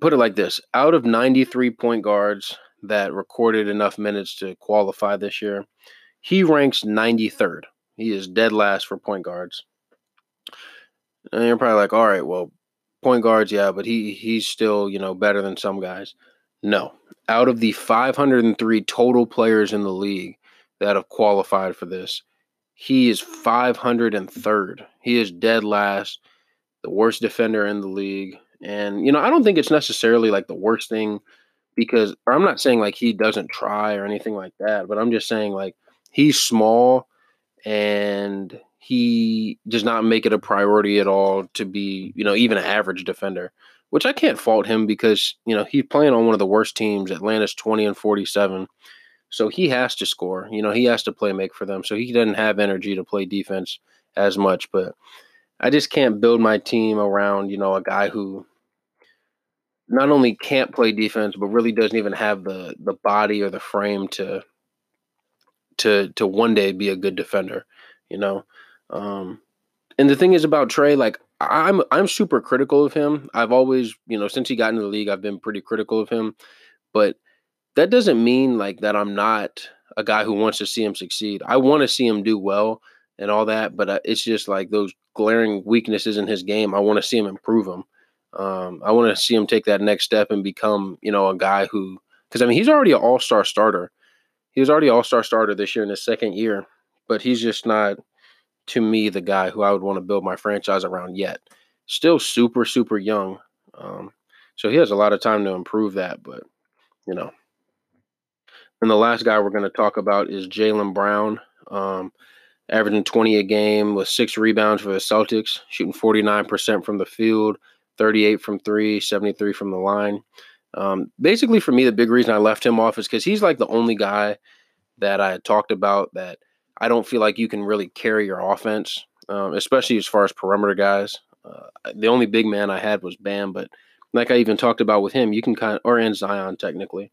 put 0.00 0.12
it 0.12 0.18
like 0.18 0.36
this 0.36 0.60
out 0.74 0.94
of 0.94 1.04
93 1.04 1.70
point 1.70 2.02
guards 2.02 2.56
that 2.82 3.12
recorded 3.12 3.68
enough 3.68 3.98
minutes 3.98 4.36
to 4.36 4.54
qualify 4.56 5.16
this 5.16 5.40
year. 5.40 5.64
He 6.20 6.42
ranks 6.42 6.82
93rd. 6.82 7.62
He 7.96 8.10
is 8.10 8.28
dead 8.28 8.52
last 8.52 8.86
for 8.86 8.98
point 8.98 9.24
guards. 9.24 9.64
And 11.32 11.44
you're 11.44 11.56
probably 11.56 11.76
like, 11.76 11.92
all 11.92 12.06
right, 12.06 12.26
well, 12.26 12.52
point 13.06 13.22
guards, 13.22 13.52
yeah, 13.52 13.70
but 13.70 13.86
he 13.86 14.12
he's 14.14 14.48
still, 14.48 14.90
you 14.90 14.98
know, 14.98 15.14
better 15.14 15.40
than 15.40 15.56
some 15.56 15.78
guys. 15.78 16.16
No. 16.64 16.92
Out 17.28 17.46
of 17.46 17.60
the 17.60 17.70
503 17.70 18.82
total 18.82 19.26
players 19.26 19.72
in 19.72 19.82
the 19.82 19.92
league 19.92 20.36
that 20.80 20.96
have 20.96 21.08
qualified 21.08 21.76
for 21.76 21.86
this, 21.86 22.22
he 22.74 23.08
is 23.08 23.22
503rd. 23.22 24.86
He 25.02 25.20
is 25.20 25.30
dead 25.30 25.62
last, 25.62 26.18
the 26.82 26.90
worst 26.90 27.22
defender 27.22 27.64
in 27.64 27.80
the 27.80 27.86
league. 27.86 28.38
And, 28.60 29.06
you 29.06 29.12
know, 29.12 29.20
I 29.20 29.30
don't 29.30 29.44
think 29.44 29.56
it's 29.56 29.70
necessarily 29.70 30.32
like 30.32 30.48
the 30.48 30.54
worst 30.54 30.88
thing 30.88 31.20
because 31.76 32.16
I'm 32.26 32.42
not 32.42 32.60
saying 32.60 32.80
like 32.80 32.96
he 32.96 33.12
doesn't 33.12 33.52
try 33.52 33.94
or 33.94 34.04
anything 34.04 34.34
like 34.34 34.54
that, 34.58 34.88
but 34.88 34.98
I'm 34.98 35.12
just 35.12 35.28
saying 35.28 35.52
like 35.52 35.76
he's 36.10 36.40
small 36.40 37.06
and 37.64 38.60
he 38.86 39.58
does 39.66 39.82
not 39.82 40.04
make 40.04 40.26
it 40.26 40.32
a 40.32 40.38
priority 40.38 41.00
at 41.00 41.08
all 41.08 41.48
to 41.54 41.64
be, 41.64 42.12
you 42.14 42.22
know, 42.22 42.36
even 42.36 42.56
an 42.56 42.62
average 42.62 43.02
defender, 43.02 43.50
which 43.90 44.06
I 44.06 44.12
can't 44.12 44.38
fault 44.38 44.64
him 44.64 44.86
because, 44.86 45.34
you 45.44 45.56
know, 45.56 45.64
he's 45.64 45.82
playing 45.90 46.14
on 46.14 46.24
one 46.24 46.34
of 46.34 46.38
the 46.38 46.46
worst 46.46 46.76
teams. 46.76 47.10
Atlanta's 47.10 47.52
20 47.52 47.84
and 47.84 47.96
47. 47.96 48.68
So 49.28 49.48
he 49.48 49.68
has 49.70 49.96
to 49.96 50.06
score. 50.06 50.46
You 50.52 50.62
know, 50.62 50.70
he 50.70 50.84
has 50.84 51.02
to 51.02 51.12
play 51.12 51.32
make 51.32 51.52
for 51.52 51.66
them. 51.66 51.82
So 51.82 51.96
he 51.96 52.12
doesn't 52.12 52.34
have 52.34 52.60
energy 52.60 52.94
to 52.94 53.02
play 53.02 53.24
defense 53.24 53.80
as 54.16 54.38
much, 54.38 54.70
but 54.70 54.94
I 55.58 55.70
just 55.70 55.90
can't 55.90 56.20
build 56.20 56.40
my 56.40 56.58
team 56.58 57.00
around, 57.00 57.50
you 57.50 57.58
know, 57.58 57.74
a 57.74 57.82
guy 57.82 58.08
who 58.08 58.46
not 59.88 60.10
only 60.10 60.36
can't 60.36 60.72
play 60.72 60.92
defense, 60.92 61.34
but 61.34 61.48
really 61.48 61.72
doesn't 61.72 61.98
even 61.98 62.12
have 62.12 62.44
the 62.44 62.76
the 62.78 62.94
body 63.02 63.42
or 63.42 63.50
the 63.50 63.58
frame 63.58 64.06
to 64.08 64.42
to 65.78 66.12
to 66.12 66.24
one 66.24 66.54
day 66.54 66.70
be 66.70 66.88
a 66.90 66.96
good 66.96 67.16
defender. 67.16 67.66
You 68.08 68.18
know, 68.18 68.44
um, 68.90 69.40
and 69.98 70.10
the 70.10 70.16
thing 70.16 70.32
is 70.32 70.44
about 70.44 70.68
Trae, 70.68 70.96
like 70.96 71.18
I'm 71.40 71.82
I'm 71.90 72.08
super 72.08 72.40
critical 72.40 72.84
of 72.84 72.92
him. 72.92 73.28
I've 73.34 73.52
always, 73.52 73.94
you 74.06 74.18
know, 74.18 74.28
since 74.28 74.48
he 74.48 74.56
got 74.56 74.70
into 74.70 74.82
the 74.82 74.88
league, 74.88 75.08
I've 75.08 75.22
been 75.22 75.40
pretty 75.40 75.60
critical 75.60 76.00
of 76.00 76.08
him. 76.08 76.34
But 76.92 77.16
that 77.76 77.90
doesn't 77.90 78.22
mean 78.22 78.58
like 78.58 78.80
that 78.80 78.96
I'm 78.96 79.14
not 79.14 79.68
a 79.96 80.04
guy 80.04 80.24
who 80.24 80.32
wants 80.32 80.58
to 80.58 80.66
see 80.66 80.84
him 80.84 80.94
succeed. 80.94 81.42
I 81.46 81.56
want 81.58 81.82
to 81.82 81.88
see 81.88 82.06
him 82.06 82.22
do 82.22 82.38
well 82.38 82.80
and 83.18 83.30
all 83.30 83.46
that, 83.46 83.76
but 83.76 83.88
uh, 83.88 83.98
it's 84.04 84.24
just 84.24 84.48
like 84.48 84.70
those 84.70 84.92
glaring 85.14 85.62
weaknesses 85.64 86.16
in 86.18 86.26
his 86.26 86.42
game. 86.42 86.74
I 86.74 86.80
want 86.80 86.98
to 86.98 87.02
see 87.02 87.18
him 87.18 87.26
improve 87.26 87.66
them. 87.66 87.84
Um, 88.38 88.82
I 88.84 88.92
want 88.92 89.14
to 89.14 89.22
see 89.22 89.34
him 89.34 89.46
take 89.46 89.64
that 89.64 89.80
next 89.80 90.04
step 90.04 90.30
and 90.30 90.44
become, 90.44 90.98
you 91.00 91.10
know, 91.10 91.28
a 91.28 91.36
guy 91.36 91.66
who, 91.66 91.98
because 92.28 92.42
I 92.42 92.46
mean, 92.46 92.58
he's 92.58 92.68
already 92.68 92.92
an 92.92 92.98
all 92.98 93.18
star 93.18 93.44
starter. 93.44 93.90
He 94.52 94.60
was 94.60 94.68
already 94.68 94.90
all 94.90 95.02
star 95.02 95.22
starter 95.22 95.54
this 95.54 95.74
year 95.74 95.82
in 95.82 95.90
his 95.90 96.04
second 96.04 96.34
year, 96.34 96.66
but 97.08 97.22
he's 97.22 97.40
just 97.40 97.64
not, 97.64 97.98
to 98.68 98.80
me, 98.80 99.08
the 99.08 99.20
guy 99.20 99.50
who 99.50 99.62
I 99.62 99.72
would 99.72 99.82
want 99.82 99.96
to 99.96 100.02
build 100.02 100.24
my 100.24 100.36
franchise 100.36 100.84
around 100.84 101.16
yet. 101.16 101.40
Still 101.86 102.18
super, 102.18 102.64
super 102.64 102.98
young. 102.98 103.38
Um, 103.74 104.10
so 104.56 104.68
he 104.68 104.76
has 104.76 104.90
a 104.90 104.96
lot 104.96 105.12
of 105.12 105.20
time 105.20 105.44
to 105.44 105.50
improve 105.50 105.94
that, 105.94 106.22
but, 106.22 106.42
you 107.06 107.14
know. 107.14 107.30
And 108.80 108.90
the 108.90 108.96
last 108.96 109.24
guy 109.24 109.38
we're 109.38 109.50
going 109.50 109.62
to 109.62 109.70
talk 109.70 109.96
about 109.96 110.30
is 110.30 110.48
Jaylen 110.48 110.92
Brown. 110.92 111.40
Um, 111.70 112.12
averaging 112.68 113.04
20 113.04 113.36
a 113.36 113.42
game 113.42 113.94
with 113.94 114.08
six 114.08 114.36
rebounds 114.36 114.82
for 114.82 114.92
the 114.92 114.98
Celtics, 114.98 115.60
shooting 115.70 115.92
49% 115.92 116.84
from 116.84 116.98
the 116.98 117.06
field, 117.06 117.58
38 117.98 118.40
from 118.40 118.58
three, 118.60 119.00
73 119.00 119.52
from 119.52 119.70
the 119.70 119.76
line. 119.76 120.20
Um, 120.74 121.10
basically, 121.20 121.60
for 121.60 121.72
me, 121.72 121.84
the 121.84 121.92
big 121.92 122.10
reason 122.10 122.34
I 122.34 122.38
left 122.38 122.66
him 122.66 122.80
off 122.80 122.98
is 122.98 123.06
because 123.06 123.24
he's 123.24 123.42
like 123.42 123.58
the 123.58 123.68
only 123.68 123.94
guy 123.94 124.36
that 124.98 125.20
I 125.20 125.38
talked 125.38 125.70
about 125.70 126.10
that 126.14 126.38
I 126.78 126.88
don't 126.88 127.06
feel 127.06 127.20
like 127.20 127.38
you 127.38 127.48
can 127.48 127.62
really 127.62 127.88
carry 127.88 128.26
your 128.26 128.40
offense, 128.40 129.04
um, 129.28 129.54
especially 129.54 129.96
as 129.96 130.06
far 130.06 130.24
as 130.24 130.32
perimeter 130.32 130.74
guys. 130.74 131.18
Uh, 131.44 131.68
the 131.94 132.08
only 132.08 132.26
big 132.26 132.46
man 132.46 132.70
I 132.70 132.78
had 132.78 133.02
was 133.02 133.16
Bam, 133.16 133.52
but 133.52 133.68
like 134.12 134.30
I 134.30 134.36
even 134.36 134.56
talked 134.56 134.80
about 134.80 135.02
with 135.02 135.12
him, 135.12 135.32
you 135.32 135.42
can 135.42 135.54
kind 135.54 135.74
of, 135.76 135.80
or 135.84 135.98
in 135.98 136.14
Zion 136.14 136.56
technically, 136.56 137.12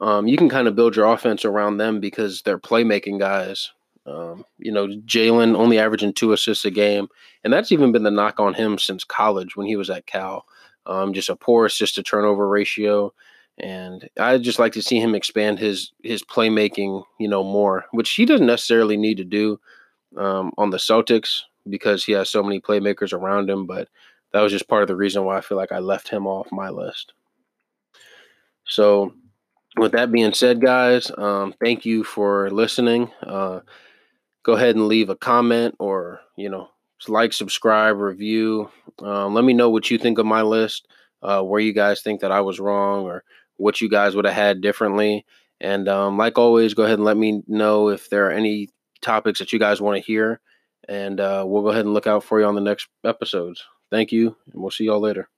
um, 0.00 0.28
you 0.28 0.36
can 0.36 0.48
kind 0.48 0.68
of 0.68 0.76
build 0.76 0.96
your 0.96 1.06
offense 1.06 1.44
around 1.44 1.76
them 1.76 2.00
because 2.00 2.42
they're 2.42 2.58
playmaking 2.58 3.18
guys 3.18 3.70
um, 4.06 4.44
you 4.58 4.70
know, 4.70 4.86
Jaylen 4.86 5.56
only 5.56 5.78
averaging 5.78 6.12
two 6.12 6.32
assists 6.32 6.64
a 6.64 6.70
game, 6.70 7.08
and 7.42 7.52
that's 7.52 7.72
even 7.72 7.92
been 7.92 8.02
the 8.02 8.10
knock 8.10 8.38
on 8.38 8.54
him 8.54 8.78
since 8.78 9.02
college 9.02 9.56
when 9.56 9.66
he 9.66 9.76
was 9.76 9.88
at 9.90 10.06
Cal. 10.06 10.44
Um, 10.86 11.14
just 11.14 11.30
a 11.30 11.36
poor 11.36 11.64
assist 11.64 11.94
to 11.94 12.02
turnover 12.02 12.46
ratio, 12.46 13.14
and 13.58 14.08
I 14.18 14.38
just 14.38 14.58
like 14.58 14.72
to 14.72 14.82
see 14.82 14.98
him 14.98 15.14
expand 15.14 15.58
his 15.58 15.92
his 16.02 16.22
playmaking, 16.22 17.04
you 17.18 17.28
know, 17.28 17.44
more, 17.44 17.86
which 17.92 18.10
he 18.12 18.24
doesn't 18.24 18.46
necessarily 18.46 18.96
need 18.96 19.16
to 19.18 19.24
do 19.24 19.60
um, 20.16 20.52
on 20.58 20.70
the 20.70 20.76
Celtics 20.76 21.42
because 21.68 22.04
he 22.04 22.12
has 22.12 22.30
so 22.30 22.42
many 22.42 22.60
playmakers 22.60 23.12
around 23.12 23.48
him. 23.48 23.66
But 23.66 23.88
that 24.32 24.40
was 24.40 24.52
just 24.52 24.68
part 24.68 24.82
of 24.82 24.88
the 24.88 24.96
reason 24.96 25.24
why 25.24 25.38
I 25.38 25.40
feel 25.40 25.56
like 25.56 25.72
I 25.72 25.78
left 25.78 26.08
him 26.08 26.26
off 26.26 26.48
my 26.50 26.70
list. 26.70 27.12
So, 28.66 29.12
with 29.76 29.92
that 29.92 30.10
being 30.10 30.32
said, 30.32 30.60
guys, 30.60 31.10
um, 31.18 31.54
thank 31.60 31.84
you 31.84 32.02
for 32.02 32.50
listening. 32.50 33.10
Uh, 33.22 33.60
go 34.44 34.52
ahead 34.52 34.76
and 34.76 34.86
leave 34.86 35.08
a 35.08 35.16
comment 35.16 35.74
or 35.80 36.20
you 36.36 36.48
know 36.48 36.68
like 37.08 37.32
subscribe 37.32 37.98
review 37.98 38.70
um, 39.00 39.34
let 39.34 39.44
me 39.44 39.52
know 39.52 39.68
what 39.68 39.90
you 39.90 39.98
think 39.98 40.18
of 40.18 40.26
my 40.26 40.42
list 40.42 40.86
uh, 41.22 41.42
where 41.42 41.60
you 41.60 41.72
guys 41.72 42.02
think 42.02 42.20
that 42.20 42.30
i 42.30 42.40
was 42.40 42.60
wrong 42.60 43.02
or 43.02 43.24
what 43.56 43.80
you 43.80 43.88
guys 43.88 44.14
would 44.14 44.24
have 44.24 44.34
had 44.34 44.60
differently. 44.60 45.24
And 45.60 45.88
um, 45.88 46.18
like 46.18 46.38
always 46.38 46.74
go 46.74 46.82
ahead 46.82 46.98
and 46.98 47.04
let 47.04 47.16
me 47.16 47.42
know 47.46 47.88
if 47.88 48.10
there 48.10 48.26
are 48.26 48.32
any 48.32 48.68
topics 49.00 49.38
that 49.38 49.52
you 49.52 49.58
guys 49.58 49.80
want 49.80 49.96
to 49.96 50.06
hear. 50.06 50.40
And 50.88 51.20
uh, 51.20 51.44
we'll 51.46 51.62
go 51.62 51.68
ahead 51.68 51.84
and 51.84 51.94
look 51.94 52.06
out 52.06 52.24
for 52.24 52.40
you 52.40 52.46
on 52.46 52.54
the 52.54 52.60
next 52.60 52.88
episodes. 53.04 53.62
Thank 53.90 54.12
you 54.12 54.36
and 54.52 54.60
we'll 54.60 54.70
see 54.70 54.84
y'all 54.84 55.00
later 55.00 55.28